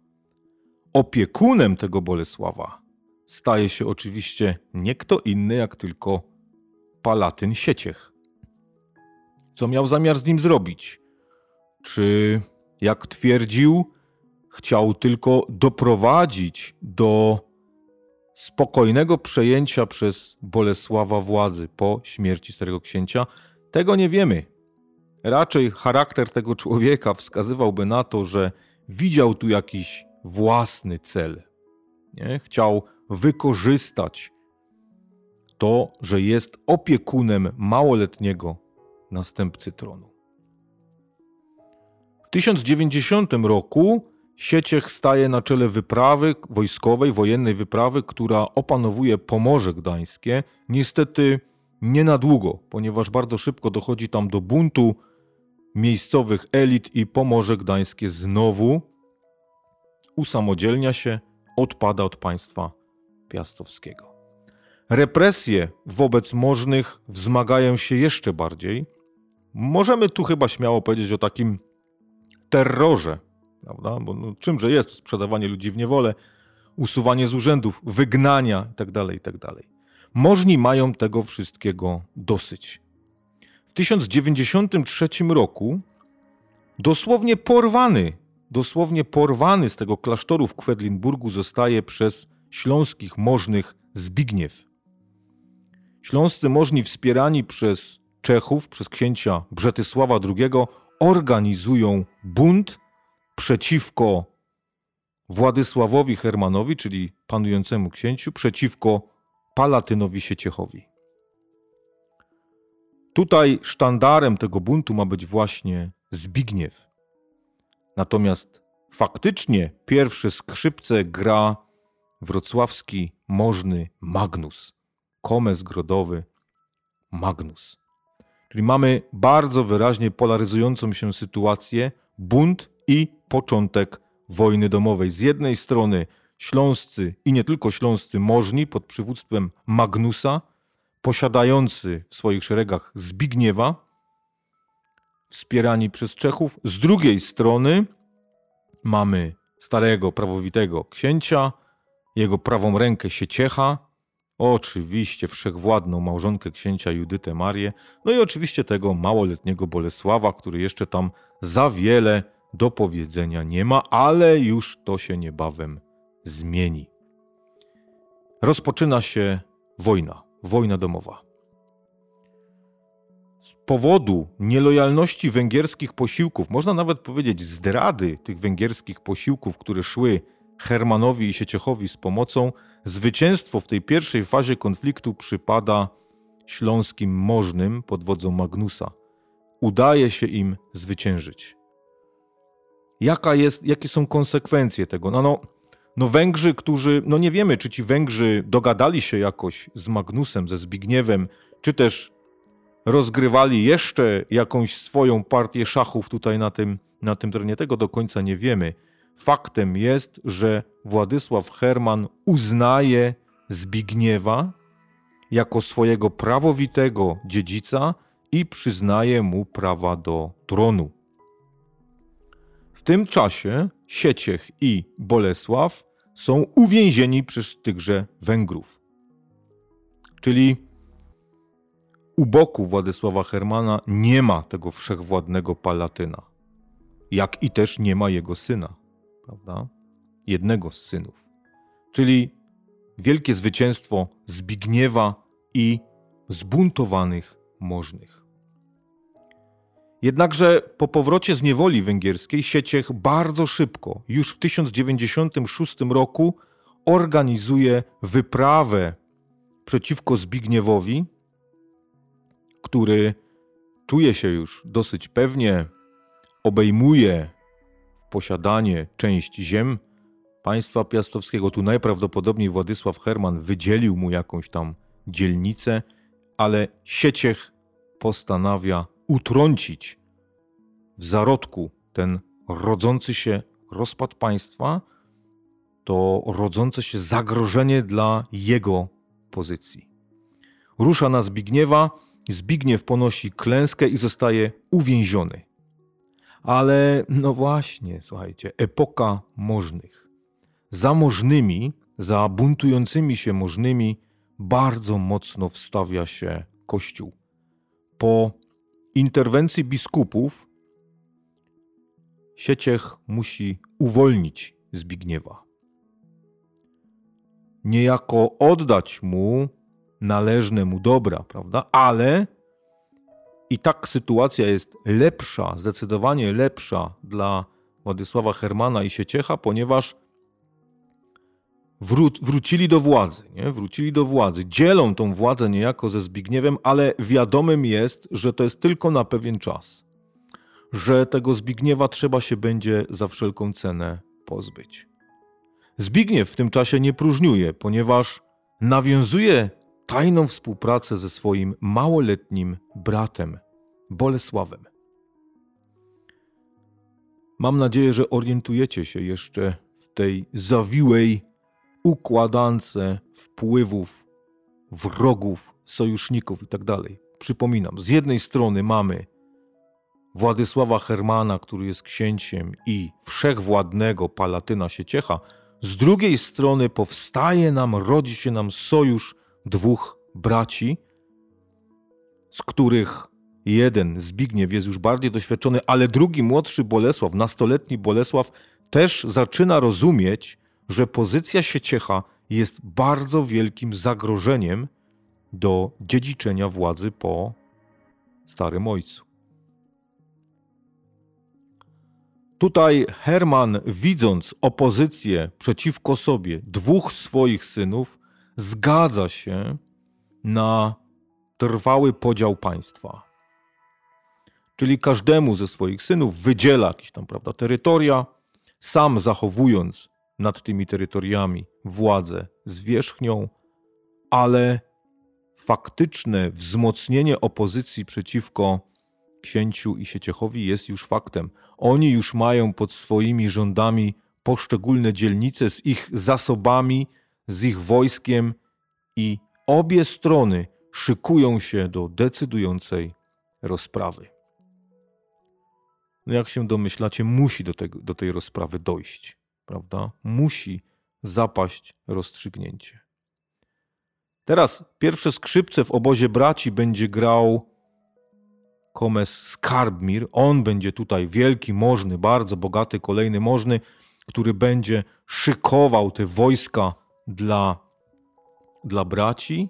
Opiekunem 0.92 1.76
tego 1.76 2.00
Bolesława 2.00 2.82
staje 3.26 3.68
się 3.68 3.86
oczywiście 3.86 4.58
nie 4.74 4.94
kto 4.94 5.20
inny, 5.24 5.54
jak 5.54 5.76
tylko 5.76 6.22
Palatyn 7.02 7.54
Sieciech. 7.54 8.12
Co 9.54 9.68
miał 9.68 9.86
zamiar 9.86 10.18
z 10.18 10.24
nim 10.24 10.38
zrobić? 10.38 11.00
Czy, 11.82 12.40
jak 12.80 13.06
twierdził, 13.06 13.84
chciał 14.50 14.94
tylko 14.94 15.46
doprowadzić 15.48 16.76
do 16.82 17.40
spokojnego 18.34 19.18
przejęcia 19.18 19.86
przez 19.86 20.36
Bolesława 20.42 21.20
władzy 21.20 21.68
po 21.76 22.00
śmierci 22.04 22.52
starego 22.52 22.80
księcia? 22.80 23.26
Tego 23.70 23.96
nie 23.96 24.08
wiemy. 24.08 24.49
Raczej 25.24 25.70
charakter 25.70 26.30
tego 26.30 26.56
człowieka 26.56 27.14
wskazywałby 27.14 27.86
na 27.86 28.04
to, 28.04 28.24
że 28.24 28.52
widział 28.88 29.34
tu 29.34 29.48
jakiś 29.48 30.04
własny 30.24 30.98
cel. 30.98 31.42
Nie? 32.14 32.40
Chciał 32.44 32.82
wykorzystać 33.10 34.32
to, 35.58 35.92
że 36.00 36.20
jest 36.20 36.56
opiekunem 36.66 37.52
małoletniego 37.56 38.56
następcy 39.10 39.72
tronu. 39.72 40.10
W 42.26 42.30
1090 42.30 43.32
roku 43.32 44.10
Sieciech 44.40 44.90
staje 44.90 45.28
na 45.28 45.42
czele 45.42 45.68
wyprawy 45.68 46.34
wojskowej, 46.50 47.12
wojennej 47.12 47.54
wyprawy, 47.54 48.02
która 48.02 48.46
opanowuje 48.54 49.18
Pomorze 49.18 49.74
Gdańskie. 49.74 50.42
Niestety 50.68 51.40
nie 51.82 52.04
na 52.04 52.18
długo, 52.18 52.58
ponieważ 52.70 53.10
bardzo 53.10 53.38
szybko 53.38 53.70
dochodzi 53.70 54.08
tam 54.08 54.28
do 54.28 54.40
buntu 54.40 54.94
miejscowych 55.74 56.46
elit 56.52 56.96
i 56.96 57.06
Pomorze 57.06 57.56
Gdańskie 57.56 58.10
znowu 58.10 58.82
usamodzielnia 60.16 60.92
się, 60.92 61.20
odpada 61.56 62.04
od 62.04 62.16
państwa 62.16 62.72
piastowskiego. 63.28 64.10
Represje 64.90 65.68
wobec 65.86 66.32
możnych 66.32 67.00
wzmagają 67.08 67.76
się 67.76 67.94
jeszcze 67.94 68.32
bardziej. 68.32 68.86
Możemy 69.54 70.08
tu 70.08 70.24
chyba 70.24 70.48
śmiało 70.48 70.82
powiedzieć 70.82 71.12
o 71.12 71.18
takim 71.18 71.58
terrorze, 72.48 73.18
prawda? 73.64 73.98
Bo 74.00 74.14
no, 74.14 74.34
czymże 74.38 74.70
jest 74.70 74.90
sprzedawanie 74.90 75.48
ludzi 75.48 75.70
w 75.70 75.76
niewolę, 75.76 76.14
usuwanie 76.76 77.26
z 77.26 77.34
urzędów, 77.34 77.80
wygnania 77.84 78.66
itd., 78.68 79.06
tak 79.06 79.14
itd. 79.14 79.38
Tak 79.38 79.54
Możni 80.14 80.58
mają 80.58 80.94
tego 80.94 81.22
wszystkiego 81.22 82.00
dosyć. 82.16 82.82
W 83.70 83.72
1093 83.72 85.08
roku 85.28 85.80
dosłownie 86.78 87.36
porwany, 87.36 88.12
dosłownie 88.50 89.04
porwany 89.04 89.70
z 89.70 89.76
tego 89.76 89.96
klasztoru 89.96 90.46
w 90.46 90.54
Kwedlinburgu 90.54 91.30
zostaje 91.30 91.82
przez 91.82 92.26
śląskich 92.50 93.18
możnych 93.18 93.74
Zbigniew. 93.94 94.64
Śląscy 96.02 96.48
możni 96.48 96.82
wspierani 96.82 97.44
przez 97.44 97.98
Czechów, 98.20 98.68
przez 98.68 98.88
księcia 98.88 99.44
Brzetysława 99.50 100.18
II 100.24 100.50
organizują 101.00 102.04
bunt 102.24 102.78
przeciwko 103.36 104.24
Władysławowi 105.28 106.16
Hermanowi, 106.16 106.76
czyli 106.76 107.12
panującemu 107.26 107.90
księciu, 107.90 108.32
przeciwko 108.32 109.02
Palatynowi 109.54 110.20
Sieciechowi. 110.20 110.89
Tutaj 113.12 113.58
sztandarem 113.62 114.36
tego 114.36 114.60
buntu 114.60 114.94
ma 114.94 115.06
być 115.06 115.26
właśnie 115.26 115.90
Zbigniew. 116.10 116.90
Natomiast 117.96 118.62
faktycznie 118.90 119.70
pierwsze 119.86 120.30
skrzypce 120.30 121.04
gra 121.04 121.56
wrocławski 122.22 123.12
możny 123.28 123.88
Magnus, 124.00 124.72
komes 125.20 125.62
grodowy 125.62 126.24
Magnus. 127.10 127.76
Czyli 128.48 128.62
mamy 128.62 129.02
bardzo 129.12 129.64
wyraźnie 129.64 130.10
polaryzującą 130.10 130.92
się 130.92 131.12
sytuację, 131.12 131.92
bunt 132.18 132.70
i 132.86 133.08
początek 133.28 134.00
wojny 134.28 134.68
domowej. 134.68 135.10
Z 135.10 135.18
jednej 135.18 135.56
strony 135.56 136.06
śląscy 136.38 137.14
i 137.24 137.32
nie 137.32 137.44
tylko 137.44 137.70
śląscy 137.70 138.18
możni 138.20 138.66
pod 138.66 138.84
przywództwem 138.84 139.50
Magnusa, 139.66 140.40
posiadający 141.02 142.04
w 142.08 142.14
swoich 142.14 142.44
szeregach 142.44 142.92
Zbigniewa, 142.94 143.86
wspierani 145.28 145.90
przez 145.90 146.14
Czechów. 146.14 146.60
Z 146.64 146.78
drugiej 146.78 147.20
strony 147.20 147.84
mamy 148.84 149.34
starego, 149.58 150.12
prawowitego 150.12 150.84
księcia, 150.84 151.52
jego 152.16 152.38
prawą 152.38 152.78
rękę 152.78 153.10
Sieciecha, 153.10 153.78
oczywiście 154.38 155.28
wszechwładną 155.28 156.00
małżonkę 156.00 156.50
księcia 156.50 156.90
Judytę 156.90 157.34
Marię, 157.34 157.72
no 158.04 158.12
i 158.12 158.20
oczywiście 158.20 158.64
tego 158.64 158.94
małoletniego 158.94 159.66
Bolesława, 159.66 160.32
który 160.32 160.60
jeszcze 160.60 160.86
tam 160.86 161.10
za 161.42 161.70
wiele 161.70 162.22
do 162.54 162.70
powiedzenia 162.70 163.42
nie 163.42 163.64
ma, 163.64 163.82
ale 163.90 164.38
już 164.38 164.78
to 164.84 164.98
się 164.98 165.16
niebawem 165.16 165.80
zmieni. 166.24 166.90
Rozpoczyna 168.42 169.00
się 169.00 169.40
wojna 169.78 170.29
wojna 170.42 170.78
domowa. 170.78 171.22
Z 173.40 173.54
powodu 173.66 174.28
nielojalności 174.38 175.30
węgierskich 175.30 175.92
posiłków, 175.92 176.50
można 176.50 176.74
nawet 176.74 177.00
powiedzieć 177.00 177.42
zdrady 177.42 178.18
tych 178.24 178.38
węgierskich 178.38 179.00
posiłków, 179.00 179.58
które 179.58 179.82
szły 179.82 180.20
Hermanowi 180.58 181.28
i 181.28 181.32
Sieciechowi 181.32 181.88
z 181.88 181.96
pomocą, 181.96 182.52
zwycięstwo 182.84 183.60
w 183.60 183.66
tej 183.66 183.82
pierwszej 183.82 184.24
fazie 184.24 184.56
konfliktu 184.56 185.14
przypada 185.14 185.88
śląskim 186.46 187.14
możnym 187.14 187.82
pod 187.82 188.04
wodzą 188.04 188.30
Magnusa. 188.30 188.90
Udaje 189.60 190.10
się 190.10 190.26
im 190.26 190.56
zwyciężyć. 190.72 191.56
Jaka 193.00 193.34
jest, 193.34 193.66
jakie 193.66 193.88
są 193.88 194.06
konsekwencje 194.06 194.86
tego? 194.86 195.10
No, 195.10 195.22
no, 195.22 195.40
no 195.96 196.08
Węgrzy, 196.08 196.54
którzy, 196.54 197.02
no 197.06 197.18
nie 197.18 197.30
wiemy, 197.30 197.56
czy 197.56 197.70
ci 197.70 197.82
Węgrzy 197.82 198.44
dogadali 198.46 199.00
się 199.00 199.18
jakoś 199.18 199.70
z 199.74 199.88
Magnusem, 199.88 200.48
ze 200.48 200.58
Zbigniewem, 200.58 201.28
czy 201.60 201.72
też 201.72 202.12
rozgrywali 202.86 203.64
jeszcze 203.64 204.24
jakąś 204.30 204.76
swoją 204.76 205.24
partię 205.24 205.66
szachów 205.66 206.08
tutaj 206.08 206.38
na 206.38 206.50
tym, 206.50 206.78
na 207.02 207.14
tym 207.14 207.32
terenie. 207.32 207.56
Tego 207.56 207.76
do 207.76 207.88
końca 207.88 208.20
nie 208.20 208.36
wiemy. 208.36 208.74
Faktem 209.16 209.76
jest, 209.76 210.20
że 210.24 210.62
Władysław 210.84 211.50
Herman 211.50 212.08
uznaje 212.24 213.14
Zbigniewa 213.48 214.52
jako 215.30 215.60
swojego 215.60 216.10
prawowitego 216.10 217.16
dziedzica 217.26 217.94
i 218.32 218.46
przyznaje 218.46 219.22
mu 219.22 219.44
prawa 219.44 219.96
do 219.96 220.30
tronu. 220.46 220.90
W 222.80 222.82
tym 222.82 223.06
czasie 223.06 223.68
Sieciech 223.86 224.50
i 224.60 224.84
Bolesław 224.98 225.84
są 226.14 226.44
uwięzieni 226.56 227.24
przez 227.24 227.62
tychże 227.62 228.06
Węgrów. 228.20 228.80
Czyli 230.20 230.56
u 232.16 232.26
boku 232.26 232.66
Władysława 232.66 233.22
Hermana 233.22 233.80
nie 233.86 234.22
ma 234.22 234.42
tego 234.42 234.70
wszechwładnego 234.70 235.56
Palatyna, 235.56 236.22
jak 237.10 237.42
i 237.42 237.50
też 237.50 237.78
nie 237.78 237.96
ma 237.96 238.10
jego 238.10 238.34
syna, 238.34 238.76
prawda? 239.24 239.68
Jednego 240.26 240.70
z 240.70 240.82
synów. 240.82 241.24
Czyli 241.92 242.30
wielkie 242.98 243.34
zwycięstwo 243.34 244.08
Zbigniewa 244.26 245.14
i 245.54 245.78
zbuntowanych 246.28 247.36
możnych. 247.60 248.24
Jednakże 250.02 250.62
po 250.76 250.88
powrocie 250.88 251.34
z 251.34 251.42
niewoli 251.42 251.82
węgierskiej 251.82 252.42
Sieciech 252.42 252.92
bardzo 252.92 253.46
szybko, 253.46 254.02
już 254.08 254.34
w 254.34 254.38
1096 254.38 255.76
roku, 255.90 256.36
organizuje 256.84 257.82
wyprawę 258.02 258.94
przeciwko 259.64 260.16
Zbigniewowi, 260.16 261.04
który 262.62 263.14
czuje 263.86 264.14
się 264.14 264.28
już 264.28 264.62
dosyć 264.64 265.08
pewnie, 265.08 265.66
obejmuje 266.44 267.30
posiadanie 268.10 268.86
część 268.96 269.34
ziem 269.34 269.78
państwa 270.42 270.84
piastowskiego. 270.84 271.50
Tu 271.50 271.62
najprawdopodobniej 271.62 272.48
Władysław 272.48 272.98
Herman 272.98 273.40
wydzielił 273.40 273.96
mu 273.96 274.10
jakąś 274.10 274.48
tam 274.48 274.74
dzielnicę, 275.06 275.82
ale 276.36 276.68
Sieciech 276.84 277.52
postanawia 277.98 278.86
utrącić 279.10 279.98
w 280.98 281.04
zarodku 281.04 281.70
ten 281.92 282.20
rodzący 282.48 283.14
się 283.14 283.42
rozpad 283.72 284.14
państwa, 284.14 284.80
to 285.84 286.22
rodzące 286.26 286.82
się 286.82 286.98
zagrożenie 286.98 287.82
dla 287.82 288.24
jego 288.32 288.88
pozycji. 289.30 289.88
Rusza 290.78 291.08
na 291.08 291.22
Zbigniewa, 291.22 291.90
Zbigniew 292.30 292.84
ponosi 292.84 293.32
klęskę 293.32 293.88
i 293.88 293.96
zostaje 293.96 294.52
uwięziony. 294.70 295.42
Ale 296.42 297.04
no 297.08 297.34
właśnie, 297.34 298.00
słuchajcie, 298.02 298.52
epoka 298.58 299.20
możnych. 299.36 300.08
Za 300.70 300.94
możnymi, 300.94 301.72
za 301.98 302.28
buntującymi 302.28 303.16
się 303.16 303.32
możnymi 303.32 304.00
bardzo 304.38 304.98
mocno 304.98 305.48
wstawia 305.48 306.06
się 306.06 306.44
Kościół. 306.66 307.12
Po 307.98 308.39
interwencji 308.94 309.64
biskupów 309.64 310.46
Sieciech 312.36 312.96
musi 313.06 313.58
uwolnić 313.78 314.56
Zbigniewa. 314.72 315.42
Niejako 317.64 318.38
oddać 318.38 319.02
mu 319.02 319.48
należne 320.00 320.64
mu 320.64 320.80
dobra, 320.80 321.22
prawda? 321.28 321.64
Ale 321.72 322.26
i 323.50 323.58
tak 323.58 323.88
sytuacja 323.88 324.46
jest 324.46 324.76
lepsza, 324.86 325.54
zdecydowanie 325.56 326.32
lepsza 326.32 326.94
dla 327.04 327.44
Władysława 327.84 328.32
Hermana 328.32 328.82
i 328.82 328.90
Sieciecha, 328.90 329.36
ponieważ 329.36 329.96
wró 331.80 332.08
wrócili 332.22 332.68
do 332.68 332.80
władzy, 332.80 333.22
nie? 333.34 333.52
wrócili 333.52 333.92
do 333.92 334.04
władzy. 334.04 334.44
Dzielą 334.46 334.94
tą 334.94 335.14
władzę 335.14 335.50
niejako 335.50 335.88
ze 335.88 336.00
Zbigniewem, 336.00 336.56
ale 336.62 336.94
wiadomym 336.98 337.64
jest, 337.64 338.08
że 338.10 338.32
to 338.32 338.44
jest 338.44 338.60
tylko 338.60 338.90
na 338.90 339.04
pewien 339.04 339.38
czas. 339.38 339.84
Że 340.72 341.06
tego 341.06 341.34
Zbigniewa 341.34 341.88
trzeba 341.88 342.20
się 342.20 342.36
będzie 342.36 342.86
za 342.90 343.08
wszelką 343.08 343.52
cenę 343.52 344.00
pozbyć. 344.24 344.88
Zbigniew 345.78 346.30
w 346.30 346.36
tym 346.36 346.50
czasie 346.50 346.80
nie 346.80 346.92
próżniuje, 346.92 347.54
ponieważ 347.54 348.20
nawiązuje 348.60 349.50
tajną 349.86 350.26
współpracę 350.26 350.96
ze 350.96 351.10
swoim 351.10 351.54
małoletnim 351.60 352.56
bratem 352.76 353.38
Bolesławem. 353.90 354.64
Mam 357.38 357.58
nadzieję, 357.58 357.92
że 357.92 358.10
orientujecie 358.10 358.84
się 358.84 359.00
jeszcze 359.00 359.54
w 359.78 359.94
tej 359.94 360.26
zawiłej 360.32 361.29
układance 361.84 362.78
wpływów, 363.14 364.06
wrogów, 364.72 365.54
sojuszników 365.64 366.42
itd. 366.42 366.76
Tak 366.76 366.92
Przypominam, 367.18 367.80
z 367.80 367.88
jednej 367.88 368.20
strony 368.20 368.62
mamy 368.62 369.06
Władysława 370.14 370.78
Hermana, 370.78 371.38
który 371.38 371.66
jest 371.66 371.82
księciem 371.82 372.52
i 372.66 372.90
wszechwładnego 373.04 374.08
Palatyna 374.08 374.68
Sieciecha, 374.68 375.20
z 375.60 375.76
drugiej 375.76 376.18
strony 376.18 376.68
powstaje 376.68 377.52
nam, 377.52 377.74
rodzi 377.74 378.14
się 378.14 378.30
nam 378.30 378.50
sojusz 378.50 379.14
dwóch 379.46 379.98
braci, 380.14 380.76
z 382.30 382.42
których 382.42 383.06
jeden, 383.44 384.00
Zbigniew, 384.00 384.52
jest 384.52 384.66
już 384.66 384.78
bardziej 384.78 385.10
doświadczony, 385.10 385.60
ale 385.66 385.88
drugi, 385.88 386.22
młodszy 386.22 386.64
Bolesław, 386.64 387.14
nastoletni 387.14 387.78
Bolesław, 387.78 388.32
też 388.70 389.04
zaczyna 389.04 389.60
rozumieć, 389.60 390.38
że 390.70 390.86
pozycja 390.86 391.42
Sieciecha 391.42 392.02
jest 392.30 392.60
bardzo 392.64 393.24
wielkim 393.24 393.74
zagrożeniem 393.74 394.68
do 395.32 395.70
dziedziczenia 395.80 396.48
władzy 396.48 396.90
po 396.90 397.32
starym 398.26 398.68
ojcu. 398.68 399.04
Tutaj 402.38 402.86
Herman, 402.88 403.60
widząc 403.66 404.34
opozycję 404.40 405.30
przeciwko 405.38 405.96
sobie 405.96 406.40
dwóch 406.42 406.92
swoich 406.92 407.44
synów, 407.44 407.98
zgadza 408.36 409.08
się 409.08 409.56
na 410.24 410.74
trwały 411.36 411.92
podział 411.92 412.36
państwa. 412.36 413.02
Czyli 414.56 414.78
każdemu 414.78 415.34
ze 415.34 415.48
swoich 415.48 415.82
synów 415.82 416.18
wydziela 416.18 416.66
jakieś 416.66 416.90
tam 416.90 417.06
prawda, 417.06 417.32
terytoria, 417.32 418.06
sam 418.60 418.98
zachowując 418.98 419.88
nad 420.20 420.42
tymi 420.42 420.66
terytoriami 420.66 421.46
władzę 421.64 422.26
zwierzchnią, 422.44 423.28
ale 424.10 424.60
faktyczne 425.36 426.30
wzmocnienie 426.30 427.20
opozycji 427.20 427.84
przeciwko 427.84 428.60
księciu 429.22 429.76
i 429.76 429.86
Sieciechowi 429.86 430.46
jest 430.46 430.68
już 430.68 430.86
faktem. 430.86 431.30
Oni 431.58 431.90
już 431.90 432.14
mają 432.14 432.52
pod 432.52 432.72
swoimi 432.72 433.28
rządami 433.28 433.94
poszczególne 434.22 434.92
dzielnice 434.92 435.50
z 435.50 435.66
ich 435.66 435.90
zasobami, 435.92 436.86
z 437.28 437.44
ich 437.44 437.60
wojskiem 437.60 438.34
i 438.96 439.18
obie 439.46 439.84
strony 439.84 440.46
szykują 440.72 441.40
się 441.40 441.68
do 441.68 441.88
decydującej 441.88 442.94
rozprawy. 443.42 444.08
No 446.06 446.14
jak 446.14 446.28
się 446.28 446.46
domyślacie, 446.46 447.04
musi 447.04 447.44
do, 447.44 447.54
tego, 447.54 447.82
do 447.82 447.94
tej 447.94 448.12
rozprawy 448.12 448.58
dojść, 448.58 449.19
prawda? 449.50 449.90
Musi 450.04 450.62
zapaść 451.02 451.74
rozstrzygnięcie. 451.86 452.80
Teraz 454.24 454.64
pierwsze 454.78 455.12
skrzypce 455.12 455.64
w 455.64 455.70
obozie 455.70 456.08
braci 456.08 456.52
będzie 456.52 456.88
grał 456.88 457.50
Komes 458.72 459.10
Skarbmir. 459.10 460.08
On 460.12 460.42
będzie 460.42 460.72
tutaj 460.72 461.08
wielki, 461.08 461.52
możny, 461.52 461.98
bardzo 461.98 462.36
bogaty, 462.36 462.80
kolejny 462.80 463.20
możny, 463.20 463.60
który 464.06 464.34
będzie 464.34 464.84
szykował 465.06 465.90
te 465.90 466.06
wojska 466.06 466.74
dla, 467.06 467.58
dla 468.64 468.84
braci. 468.84 469.48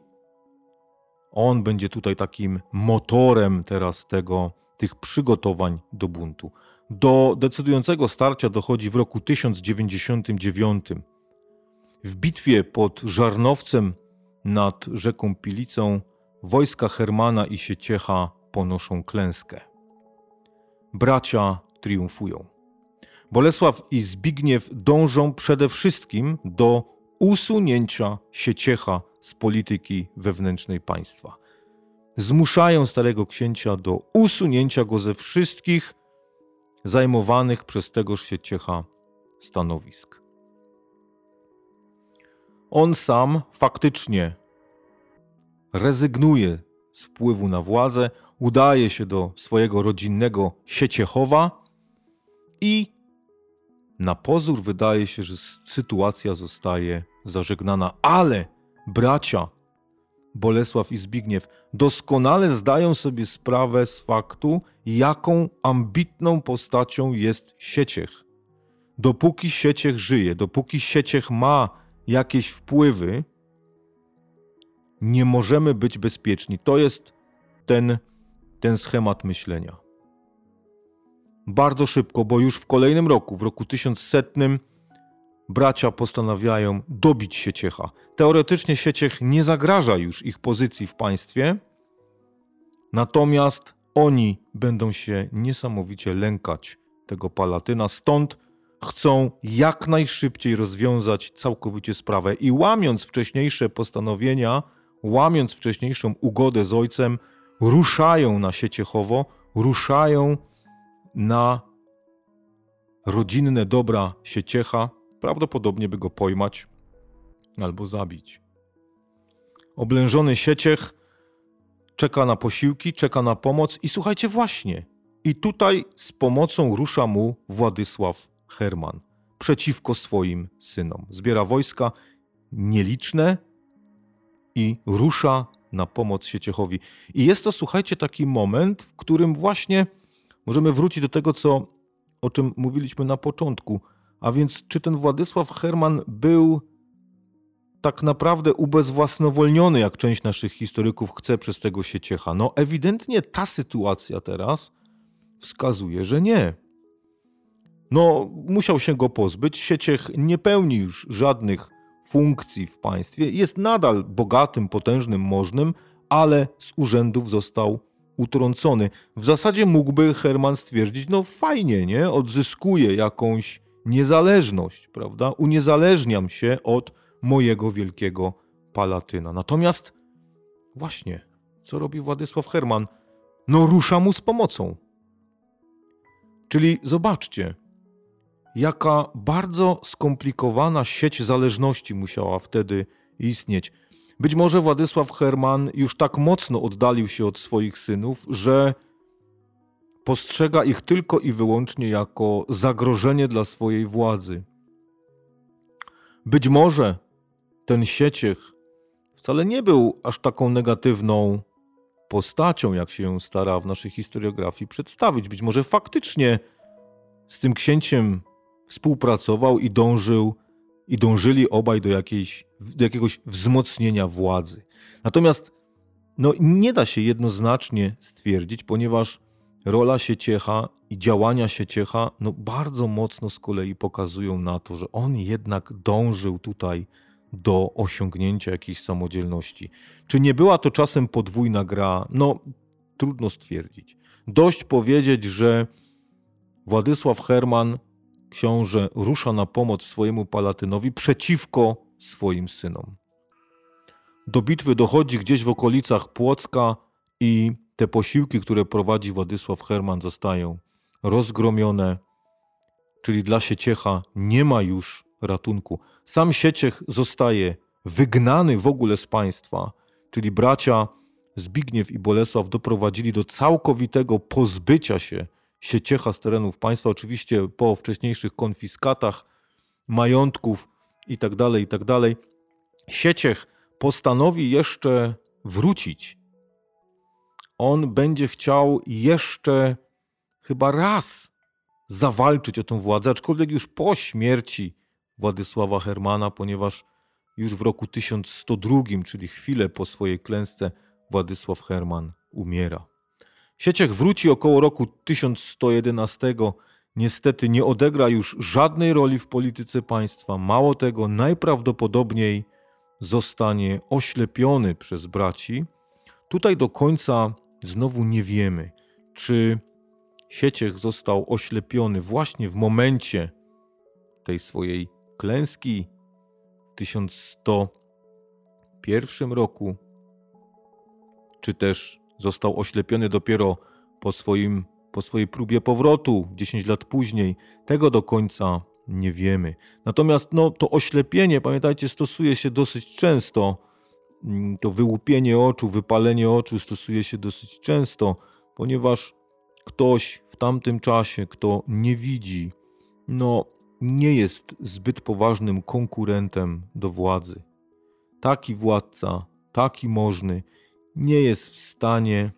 On 1.31 1.63
będzie 1.63 1.89
tutaj 1.89 2.17
takim 2.17 2.61
motorem 2.73 3.65
teraz 3.65 4.07
tego, 4.07 4.53
tych 4.77 4.95
przygotowań 4.95 5.79
do 5.93 6.09
buntu. 6.09 6.51
Do 6.91 7.35
decydującego 7.39 8.09
starcia 8.09 8.49
dochodzi 8.49 8.91
w 8.91 8.95
roku 8.95 9.21
1099. 9.21 10.87
W 12.05 12.15
bitwie 12.15 12.65
pod 12.65 13.01
Żarnowcem 13.01 13.95
nad 14.45 14.85
rzeką 14.93 15.35
Pilicą 15.35 16.01
wojska 16.43 16.89
Hermana 16.89 17.47
i 17.47 17.59
Sieciecha 17.59 18.31
ponoszą 18.53 19.05
klęskę. 19.05 19.61
Bracia 20.95 21.59
triumfują. 21.81 22.45
Bolesław 23.33 23.83
i 23.91 24.03
Zbigniew 24.03 24.69
dążą 24.73 25.35
przede 25.35 25.69
wszystkim 25.69 26.39
do 26.45 26.85
usunięcia 27.19 28.19
Sieciecha 28.33 29.01
z 29.21 29.35
polityki 29.35 30.09
wewnętrznej 30.17 30.81
państwa. 30.81 31.37
Zmuszają 32.17 32.87
starego 32.87 33.27
księcia 33.27 33.77
do 33.77 34.03
usunięcia 34.15 34.85
go 34.85 34.99
ze 34.99 35.15
wszystkich 35.15 36.00
zajmowanych 36.85 37.65
przez 37.65 37.91
tegoż 37.91 38.23
Sieciecha 38.23 38.85
stanowisk. 39.41 40.21
On 42.71 42.95
sam 42.95 43.43
faktycznie 43.53 44.37
rezygnuje 45.73 46.59
z 46.93 47.05
wpływu 47.05 47.49
na 47.49 47.63
władzę, 47.63 48.11
udaje 48.39 48.91
się 48.91 49.07
do 49.07 49.33
swojego 49.37 49.83
rodzinnego 49.83 50.53
Sieciechowa 50.65 51.65
i 52.61 53.01
na 53.99 54.15
pozór 54.15 54.63
wydaje 54.63 55.07
się, 55.07 55.23
że 55.23 55.35
sytuacja 55.67 56.35
zostaje 56.35 57.05
zażegnana, 57.25 57.93
ale 58.03 58.45
bracia 58.87 59.49
Bolesław 60.35 60.93
i 60.93 60.99
Zbigniew 60.99 61.49
doskonale 61.75 62.51
zdają 62.51 62.95
sobie 62.95 63.27
sprawę 63.27 63.87
z 63.87 63.99
faktu, 63.99 64.63
jaką 64.87 65.49
ambitną 65.63 66.43
postacią 66.43 67.13
jest 67.13 67.55
Sieciech. 67.59 68.25
Dopóki 68.99 69.51
Sieciech 69.51 69.99
żyje, 69.99 70.35
dopóki 70.35 70.81
Sieciech 70.81 71.31
ma 71.31 71.69
jakieś 72.07 72.49
wpływy, 72.49 73.25
nie 75.01 75.25
możemy 75.25 75.75
być 75.75 75.99
bezpieczni. 75.99 76.59
To 76.59 76.79
jest 76.79 77.13
ten, 77.67 77.99
ten 78.61 78.79
schemat 78.79 79.25
myślenia. 79.25 79.77
Bardzo 81.47 81.87
szybko, 81.87 82.25
bo 82.25 82.41
już 82.41 82.57
w 82.57 82.67
kolejnym 82.67 83.09
roku, 83.09 83.37
w 83.37 83.43
roku 83.43 83.65
1100, 83.65 84.31
bracia 85.51 85.91
postanawiają 85.91 86.83
dobić 86.89 87.37
Sieciecha. 87.37 87.91
Teoretycznie 88.17 88.77
Sieciech 88.77 89.21
nie 89.21 89.45
zagraża 89.45 89.97
już 89.97 90.27
ich 90.27 90.39
pozycji 90.39 90.87
w 90.87 90.95
państwie, 90.95 91.57
natomiast 92.93 93.75
oni 93.95 94.43
będą 94.55 94.93
się 94.93 95.29
niesamowicie 95.33 96.15
lękać 96.15 96.79
tego 97.07 97.31
Palatyna, 97.31 97.89
stąd 97.89 98.39
chcą 98.85 99.31
jak 99.43 99.89
najszybciej 99.89 100.57
rozwiązać 100.57 101.31
całkowicie 101.37 101.95
sprawę 101.95 102.35
i 102.35 102.53
łamiąc 102.53 103.05
wcześniejsze 103.05 103.69
postanowienia, 103.69 104.63
łamiąc 105.03 105.55
wcześniejszą 105.55 106.15
ugodę 106.21 106.65
z 106.65 106.73
ojcem, 106.73 107.19
ruszają 107.61 108.39
na 108.39 108.53
Sieciechowo, 108.53 109.25
ruszają 109.55 110.37
na 111.15 111.61
rodzinne 113.07 113.67
dobra 113.67 114.15
Sieciecha, 114.23 115.00
prawdopodobnie 115.21 115.89
by 115.89 115.99
go 115.99 116.11
pojmać 116.11 116.69
albo 117.63 117.87
zabić. 117.87 118.41
Oblężony 119.77 120.37
Sieciech 120.37 120.95
czeka 121.97 122.27
na 122.27 122.37
posiłki, 122.37 122.93
czeka 122.93 123.23
na 123.23 123.37
pomoc 123.37 123.79
i 123.83 123.89
słuchajcie 123.89 124.29
właśnie, 124.29 124.87
i 125.25 125.35
tutaj 125.35 125.85
z 125.97 126.13
pomocą 126.13 126.77
rusza 126.77 127.07
mu 127.07 127.37
Władysław 127.49 128.29
Herman 128.49 129.01
przeciwko 129.39 129.95
swoim 129.95 130.49
synom. 130.59 131.07
Zbiera 131.11 131.45
wojska 131.45 131.93
nieliczne 132.53 133.37
i 134.55 134.77
rusza 134.87 135.47
na 135.73 135.87
pomoc 135.87 136.27
Sieciechowi. 136.27 136.81
I 137.15 137.25
jest 137.25 137.45
to, 137.45 137.53
słuchajcie, 137.53 137.97
taki 137.97 138.27
moment, 138.27 138.83
w 138.83 138.97
którym 138.97 139.35
właśnie 139.35 139.87
możemy 140.47 140.73
wrócić 140.73 141.03
do 141.03 141.09
tego, 141.09 141.33
co, 141.33 141.63
o 142.21 142.31
czym 142.31 142.53
mówiliśmy 142.57 143.05
na 143.05 143.17
początku. 143.17 143.81
A 144.21 144.33
więc, 144.33 144.63
czy 144.69 144.81
ten 144.81 144.97
Władysław 144.97 145.51
Herman 145.51 146.01
był 146.09 146.61
tak 147.81 148.03
naprawdę 148.03 148.55
ubezwłasnowolniony, 148.55 149.81
jak 149.81 149.97
część 149.97 150.23
naszych 150.23 150.53
historyków 150.53 151.11
chce 151.17 151.39
przez 151.39 151.59
tego 151.59 151.83
Sieciecha? 151.83 152.35
No, 152.35 152.53
ewidentnie 152.57 153.23
ta 153.23 153.47
sytuacja 153.47 154.21
teraz 154.21 154.73
wskazuje, 155.41 156.05
że 156.05 156.21
nie. 156.21 156.55
No, 157.91 158.31
musiał 158.49 158.81
się 158.81 158.97
go 158.97 159.09
pozbyć. 159.09 159.59
Sieciech 159.59 160.11
nie 160.19 160.39
pełni 160.39 160.77
już 160.77 161.07
żadnych 161.11 161.69
funkcji 162.07 162.67
w 162.67 162.79
państwie. 162.79 163.31
Jest 163.31 163.59
nadal 163.59 164.05
bogatym, 164.05 164.69
potężnym, 164.69 165.21
możnym, 165.21 165.75
ale 166.09 166.49
z 166.59 166.73
urzędów 166.77 167.31
został 167.31 167.81
utrącony. 168.17 168.91
W 169.17 169.25
zasadzie 169.25 169.67
mógłby 169.67 170.15
Herman 170.15 170.57
stwierdzić, 170.57 171.09
no 171.09 171.23
fajnie, 171.23 171.87
nie? 171.87 172.11
Odzyskuję 172.11 172.95
jakąś 172.95 173.63
niezależność, 173.87 174.89
prawda? 174.89 175.31
Uniezależniam 175.31 176.29
się 176.29 176.59
od 176.65 176.93
mojego 177.23 177.73
wielkiego 177.73 178.35
palatyna. 178.73 179.33
Natomiast 179.33 179.93
właśnie, 180.77 181.21
co 181.65 181.79
robi 181.79 182.01
Władysław 182.01 182.49
Herman? 182.49 182.87
No 183.49 183.67
rusza 183.67 184.01
mu 184.01 184.13
z 184.13 184.21
pomocą. 184.21 184.77
Czyli 186.49 186.79
zobaczcie, 186.83 187.55
jaka 188.55 189.11
bardzo 189.15 189.81
skomplikowana 189.85 190.85
sieć 190.85 191.23
zależności 191.23 191.95
musiała 191.95 192.39
wtedy 192.39 192.87
istnieć. 193.19 193.73
Być 194.21 194.35
może 194.35 194.61
Władysław 194.61 195.13
Herman 195.13 195.71
już 195.75 195.97
tak 195.97 196.19
mocno 196.19 196.63
oddalił 196.63 197.09
się 197.09 197.27
od 197.27 197.39
swoich 197.39 197.79
synów, 197.79 198.27
że 198.29 198.75
postrzega 200.05 200.65
ich 200.65 200.81
tylko 200.81 201.19
i 201.19 201.33
wyłącznie 201.33 201.89
jako 201.89 202.47
zagrożenie 202.49 203.29
dla 203.29 203.45
swojej 203.45 203.87
władzy. 203.87 204.43
Być 206.27 206.49
może 206.49 206.97
ten 207.67 207.87
Sieciech 207.87 208.53
wcale 209.15 209.45
nie 209.45 209.63
był 209.63 210.01
aż 210.03 210.19
taką 210.19 210.51
negatywną 210.51 211.41
postacią, 212.09 212.73
jak 212.73 212.91
się 212.91 213.03
ją 213.03 213.21
stara 213.21 213.61
w 213.61 213.67
naszej 213.67 213.91
historiografii 213.91 214.69
przedstawić. 214.69 215.29
Być 215.29 215.43
może 215.43 215.65
faktycznie 215.65 216.39
z 217.29 217.39
tym 217.39 217.55
księciem 217.55 218.21
współpracował 218.67 219.59
i 219.59 219.71
dążył, 219.71 220.35
i 220.89 220.99
dążyli 220.99 221.51
obaj 221.51 221.81
do, 221.81 221.89
jakiejś, 221.89 222.45
do 222.61 222.85
jakiegoś 222.85 223.21
wzmocnienia 223.27 224.07
władzy. 224.07 224.63
Natomiast 225.05 225.53
no, 226.19 226.33
nie 226.41 226.73
da 226.73 226.87
się 226.87 227.01
jednoznacznie 227.01 227.97
stwierdzić, 228.01 228.63
ponieważ 228.63 229.21
rola 229.65 229.99
Sieciecha 229.99 230.69
i 230.91 230.99
działania 230.99 231.49
Sieciecha 231.49 232.11
no, 232.21 232.33
bardzo 232.33 232.87
mocno 232.87 233.31
z 233.31 233.39
kolei 233.39 233.75
pokazują 233.75 234.39
na 234.39 234.59
to, 234.59 234.77
że 234.77 234.93
on 234.93 235.17
jednak 235.17 235.73
dążył 235.73 236.39
tutaj 236.39 236.87
do 237.33 237.75
osiągnięcia 237.75 238.51
jakiejś 238.51 238.83
samodzielności. 238.83 239.71
Czy 240.07 240.21
nie 240.21 240.35
była 240.35 240.59
to 240.59 240.71
czasem 240.71 241.09
podwójna 241.09 241.65
gra? 241.65 242.07
No, 242.11 242.39
trudno 242.97 243.31
stwierdzić. 243.31 243.97
Dość 244.29 244.65
powiedzieć, 244.65 245.25
że 245.25 245.67
Władysław 246.67 247.21
Herman, 247.21 247.79
książę, 248.31 248.89
rusza 248.95 249.33
na 249.33 249.47
pomoc 249.47 249.83
swojemu 249.83 250.27
Palatynowi 250.27 250.93
przeciwko 250.93 251.77
swoim 251.99 252.49
synom. 252.49 252.97
Do 254.27 254.43
bitwy 254.43 254.75
dochodzi 254.75 255.19
gdzieś 255.19 255.45
w 255.45 255.49
okolicach 255.49 256.13
Płocka 256.13 256.77
i 257.21 257.53
te 257.81 257.89
posiłki, 257.89 258.41
które 258.41 258.65
prowadzi 258.65 259.13
Władysław 259.13 259.63
Herman, 259.63 260.01
zostają 260.01 260.59
rozgromione, 261.03 261.99
czyli 263.03 263.25
dla 263.25 263.41
Sieciecha 263.41 264.03
nie 264.15 264.45
ma 264.45 264.63
już 264.63 265.05
ratunku. 265.23 265.81
Sam 266.05 266.33
Sieciech 266.33 266.83
zostaje 266.89 267.57
wygnany 267.85 268.59
w 268.59 268.67
ogóle 268.67 268.97
z 268.97 269.07
państwa, 269.07 269.73
czyli 270.11 270.31
bracia 270.31 270.89
Zbigniew 271.37 271.91
i 271.91 271.99
Bolesław 271.99 272.49
doprowadzili 272.49 273.13
do 273.13 273.25
całkowitego 273.25 274.19
pozbycia 274.19 274.99
się 274.99 275.27
Sieciecha 275.61 276.13
z 276.13 276.21
terenów 276.21 276.59
państwa, 276.59 276.91
oczywiście 276.91 277.49
po 277.49 277.77
wcześniejszych 277.77 278.37
konfiskatach 278.37 279.25
majątków 279.89 280.69
itd., 281.09 281.37
tak 281.37 281.61
itd. 281.61 282.01
Tak 282.01 282.17
Sieciech 282.89 283.47
postanowi 283.79 284.51
jeszcze 284.51 285.15
wrócić. 285.45 286.20
On 287.63 287.95
będzie 287.95 288.29
chciał 288.29 288.81
jeszcze 288.87 289.77
chyba 290.41 290.73
raz 290.73 291.33
zawalczyć 291.89 292.59
o 292.59 292.65
tę 292.65 292.81
władzę, 292.81 293.11
aczkolwiek 293.11 293.51
już 293.51 293.67
po 293.67 293.95
śmierci 293.95 294.75
Władysława 295.19 295.81
Hermana, 295.81 296.31
ponieważ 296.31 296.85
już 297.37 297.55
w 297.55 297.61
roku 297.61 297.87
1102, 297.87 298.83
czyli 299.05 299.29
chwilę 299.29 299.69
po 299.69 299.87
swojej 299.87 300.21
klęsce, 300.21 300.71
Władysław 301.11 301.63
Herman 301.63 302.13
umiera. 302.31 302.87
Sieciech 303.59 303.95
wróci 303.95 304.31
około 304.31 304.61
roku 304.61 304.87
1111. 304.87 306.35
Niestety 306.97 307.49
nie 307.49 307.65
odegra 307.65 308.09
już 308.09 308.37
żadnej 308.39 308.93
roli 308.93 309.19
w 309.19 309.27
polityce 309.27 309.83
państwa. 309.83 310.39
Mało 310.39 310.75
tego, 310.75 311.09
najprawdopodobniej 311.09 312.45
zostanie 313.01 313.81
oślepiony 313.91 314.75
przez 314.75 315.07
braci. 315.07 315.65
Tutaj 316.29 316.57
do 316.57 316.69
końca 316.69 317.35
znowu 317.63 318.05
nie 318.05 318.23
wiemy, 318.23 318.71
czy 319.15 319.59
Sieciech 320.31 320.79
został 320.79 321.25
oślepiony 321.29 322.01
właśnie 322.01 322.49
w 322.49 322.55
momencie 322.55 323.31
tej 324.25 324.39
swojej 324.39 324.89
klęski 325.17 325.89
w 326.73 326.75
1101 326.75 329.33
roku, 329.33 329.77
czy 331.41 331.55
też 331.55 332.01
został 332.19 332.61
oślepiony 332.61 333.09
dopiero 333.09 333.57
po, 334.01 334.13
swoim, 334.13 334.65
po 334.93 335.03
swojej 335.03 335.29
próbie 335.29 335.61
powrotu 335.61 336.29
10 336.35 336.67
lat 336.67 336.85
później. 336.85 337.37
Tego 337.67 337.91
do 337.91 338.03
końca 338.03 338.61
nie 338.89 339.13
wiemy. 339.13 339.55
Natomiast 339.85 340.33
no, 340.33 340.51
to 340.51 340.71
oślepienie, 340.71 341.41
pamiętajcie, 341.41 341.89
stosuje 341.89 342.37
się 342.37 342.51
dosyć 342.51 342.97
często. 342.97 343.70
Mm, 344.25 344.59
to 344.59 344.71
wyłupienie 344.71 345.39
oczu, 345.39 345.69
wypalenie 345.69 346.31
oczu 346.31 346.59
stosuje 346.59 347.05
się 347.05 347.19
dosyć 347.19 347.61
często, 347.61 348.17
ponieważ 348.55 349.15
ktoś 349.65 350.23
w 350.29 350.37
tamtym 350.37 350.81
czasie, 350.81 351.27
kto 351.27 351.63
nie 351.69 351.97
widzi, 351.97 352.53
no 353.09 353.45
nie 353.81 354.15
jest 354.15 354.57
zbyt 354.61 355.01
poważnym 355.01 355.63
konkurentem 355.63 356.63
do 356.75 356.91
władzy. 356.91 357.43
Taki 358.21 358.55
władca, 358.55 359.27
taki 359.53 359.89
możny, 359.89 360.43
nie 360.97 361.21
jest 361.21 361.49
w 361.49 361.57
stanie 361.57 362.33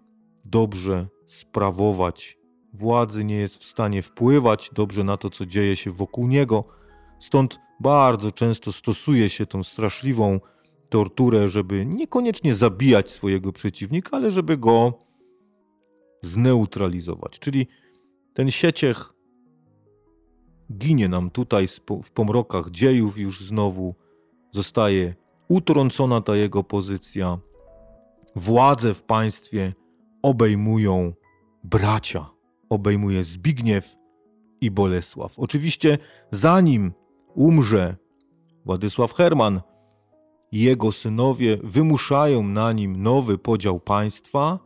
dobrze 0.44 1.08
sprawować 1.26 2.38
władzy, 2.72 3.24
nie 3.24 3.36
jest 3.36 3.58
w 3.58 3.64
stanie 3.64 4.02
wpływać 4.02 4.70
dobrze 4.74 5.04
na 5.04 5.16
to, 5.16 5.30
co 5.30 5.46
dzieje 5.46 5.76
się 5.76 5.90
wokół 5.90 6.28
niego. 6.28 6.64
Stąd 7.18 7.60
bardzo 7.80 8.32
często 8.32 8.72
stosuje 8.72 9.28
się 9.28 9.46
tą 9.46 9.64
straszliwą 9.64 10.40
torturę, 10.92 11.48
żeby 11.48 11.86
niekoniecznie 11.86 12.54
zabijać 12.54 13.10
swojego 13.10 13.52
przeciwnika, 13.52 14.16
ale 14.16 14.30
żeby 14.30 14.56
go 14.56 14.92
zneutralizować. 16.22 17.38
Czyli 17.38 17.66
ten 18.34 18.50
sieciech 18.50 19.12
ginie 20.72 21.08
nam 21.08 21.30
tutaj 21.30 21.66
w 22.04 22.10
pomrokach 22.10 22.70
dziejów 22.70 23.18
już 23.18 23.40
znowu, 23.40 23.94
zostaje 24.50 25.14
utrącona 25.48 26.20
ta 26.20 26.36
jego 26.36 26.64
pozycja. 26.64 27.38
Władzę 28.36 28.94
w 28.94 29.02
państwie 29.02 29.72
obejmują 30.22 31.12
bracia, 31.64 32.26
obejmuje 32.68 33.24
Zbigniew 33.24 33.94
i 34.60 34.70
Bolesław. 34.70 35.38
Oczywiście 35.38 35.98
zanim 36.30 36.92
umrze 37.34 37.96
Władysław 38.64 39.14
Herman, 39.14 39.60
jego 40.52 40.92
synowie 40.92 41.58
wymuszają 41.62 42.42
na 42.42 42.72
nim 42.72 43.02
nowy 43.02 43.38
podział 43.38 43.80
państwa, 43.80 44.58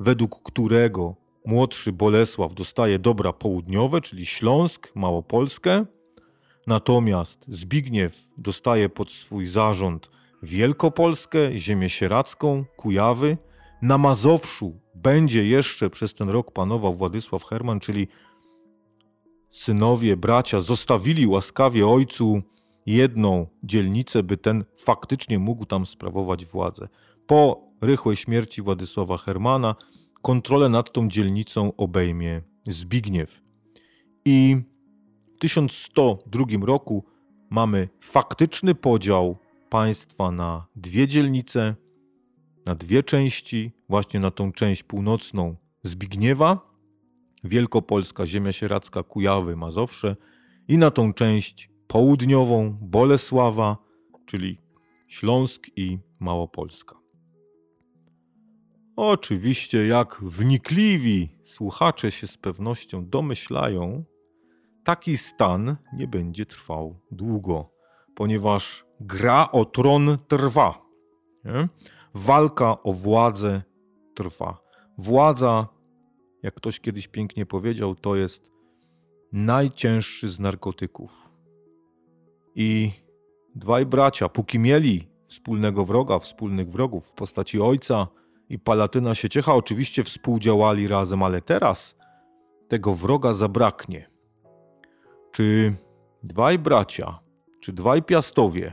według 0.00 0.42
którego 0.42 1.14
młodszy 1.46 1.92
Bolesław 1.92 2.54
dostaje 2.54 2.98
dobra 2.98 3.32
południowe, 3.32 4.00
czyli 4.00 4.26
Śląsk, 4.26 4.92
Małopolskę, 4.94 5.86
natomiast 6.66 7.44
Zbigniew 7.48 8.24
dostaje 8.38 8.88
pod 8.88 9.10
swój 9.10 9.46
zarząd 9.46 10.10
Wielkopolskę, 10.42 11.58
ziemię 11.58 11.88
sieradzką, 11.88 12.64
Kujawy. 12.76 13.36
Na 13.82 13.98
Mazowszu 13.98 14.80
będzie 14.94 15.44
jeszcze 15.44 15.90
przez 15.90 16.14
ten 16.14 16.28
rok 16.28 16.52
panował 16.52 16.94
Władysław 16.94 17.44
Herman, 17.44 17.80
czyli 17.80 18.08
synowie, 19.50 20.16
bracia 20.16 20.60
zostawili 20.60 21.26
łaskawie 21.26 21.86
ojcu 21.86 22.42
jedną 22.86 23.46
dzielnicę, 23.62 24.22
by 24.22 24.36
ten 24.36 24.64
faktycznie 24.76 25.38
mógł 25.38 25.66
tam 25.66 25.86
sprawować 25.86 26.46
władzę. 26.46 26.88
Po 27.26 27.68
rychłej 27.80 28.16
śmierci 28.16 28.62
Władysława 28.62 29.16
Hermana 29.16 29.74
kontrolę 30.22 30.68
nad 30.68 30.92
tą 30.92 31.08
dzielnicą 31.08 31.76
obejmie 31.76 32.42
Zbigniew. 32.68 33.42
I 34.24 34.56
w 35.34 35.38
1102 35.38 36.66
roku 36.66 37.04
mamy 37.50 37.88
faktyczny 38.00 38.74
podział 38.74 39.36
państwa 39.70 40.30
na 40.30 40.66
dwie 40.76 41.08
dzielnice, 41.08 41.74
na 42.66 42.74
dwie 42.74 43.02
części, 43.02 43.72
właśnie 43.88 44.20
na 44.20 44.30
tą 44.30 44.52
część 44.52 44.82
północną 44.82 45.56
Zbigniewa, 45.82 46.72
Wielkopolska, 47.44 48.26
Ziemia 48.26 48.52
Sieradzka, 48.52 49.02
Kujawy, 49.02 49.56
Mazowsze 49.56 50.16
i 50.68 50.78
na 50.78 50.90
tą 50.90 51.12
część 51.12 51.71
południową 51.92 52.78
Bolesława, 52.80 53.76
czyli 54.26 54.58
Śląsk 55.08 55.66
i 55.76 55.98
Małopolska. 56.20 56.96
Oczywiście, 58.96 59.86
jak 59.86 60.20
wnikliwi 60.22 61.28
słuchacze 61.44 62.10
się 62.10 62.26
z 62.26 62.36
pewnością 62.36 63.08
domyślają, 63.08 64.04
taki 64.84 65.16
stan 65.16 65.76
nie 65.92 66.08
będzie 66.08 66.46
trwał 66.46 67.00
długo, 67.10 67.70
ponieważ 68.14 68.84
gra 69.00 69.48
o 69.52 69.64
tron 69.64 70.18
trwa. 70.28 70.86
Nie? 71.44 71.68
Walka 72.14 72.80
o 72.80 72.92
władzę 72.92 73.62
trwa. 74.14 74.58
Władza, 74.98 75.68
jak 76.42 76.54
ktoś 76.54 76.80
kiedyś 76.80 77.08
pięknie 77.08 77.46
powiedział, 77.46 77.94
to 77.94 78.16
jest 78.16 78.50
najcięższy 79.32 80.28
z 80.28 80.40
narkotyków. 80.40 81.31
I 82.54 82.90
dwaj 83.54 83.86
bracia, 83.86 84.28
póki 84.28 84.58
mieli 84.58 85.08
wspólnego 85.26 85.84
wroga, 85.84 86.18
wspólnych 86.18 86.70
wrogów 86.70 87.06
w 87.06 87.12
postaci 87.12 87.60
ojca 87.60 88.06
i 88.48 88.58
Palatyna 88.58 89.14
Sieciecha, 89.14 89.54
oczywiście 89.54 90.04
współdziałali 90.04 90.88
razem, 90.88 91.22
ale 91.22 91.42
teraz 91.42 91.96
tego 92.68 92.94
wroga 92.94 93.34
zabraknie. 93.34 94.10
Czy 95.30 95.74
dwaj 96.22 96.58
bracia, 96.58 97.18
czy 97.60 97.72
dwaj 97.72 98.02
piastowie 98.02 98.72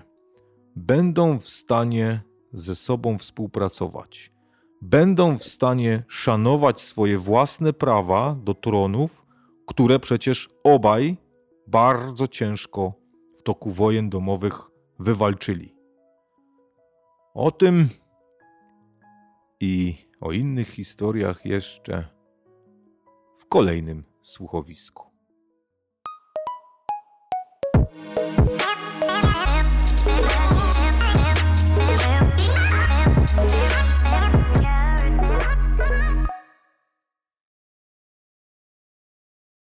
będą 0.75 1.39
w 1.39 1.47
stanie 1.47 2.21
ze 2.53 2.75
sobą 2.75 3.17
współpracować? 3.17 4.31
Będą 4.81 5.37
w 5.37 5.43
stanie 5.43 6.03
szanować 6.07 6.81
swoje 6.81 7.17
własne 7.17 7.73
prawa 7.73 8.35
do 8.43 8.53
tronów, 8.53 9.25
które 9.67 9.99
przecież 9.99 10.49
obaj 10.63 11.17
bardzo 11.67 12.27
ciężko 12.27 12.93
w 13.39 13.43
toku 13.43 13.71
wojen 13.71 14.09
domowych 14.09 14.71
wywalczyli. 14.99 15.75
O 17.33 17.51
tym 17.51 17.89
i 19.59 19.95
o 20.21 20.31
innych 20.31 20.69
historiach 20.69 21.45
jeszcze 21.45 22.07
w 23.37 23.45
kolejnym 23.45 24.03
słuchowisku. 24.21 25.08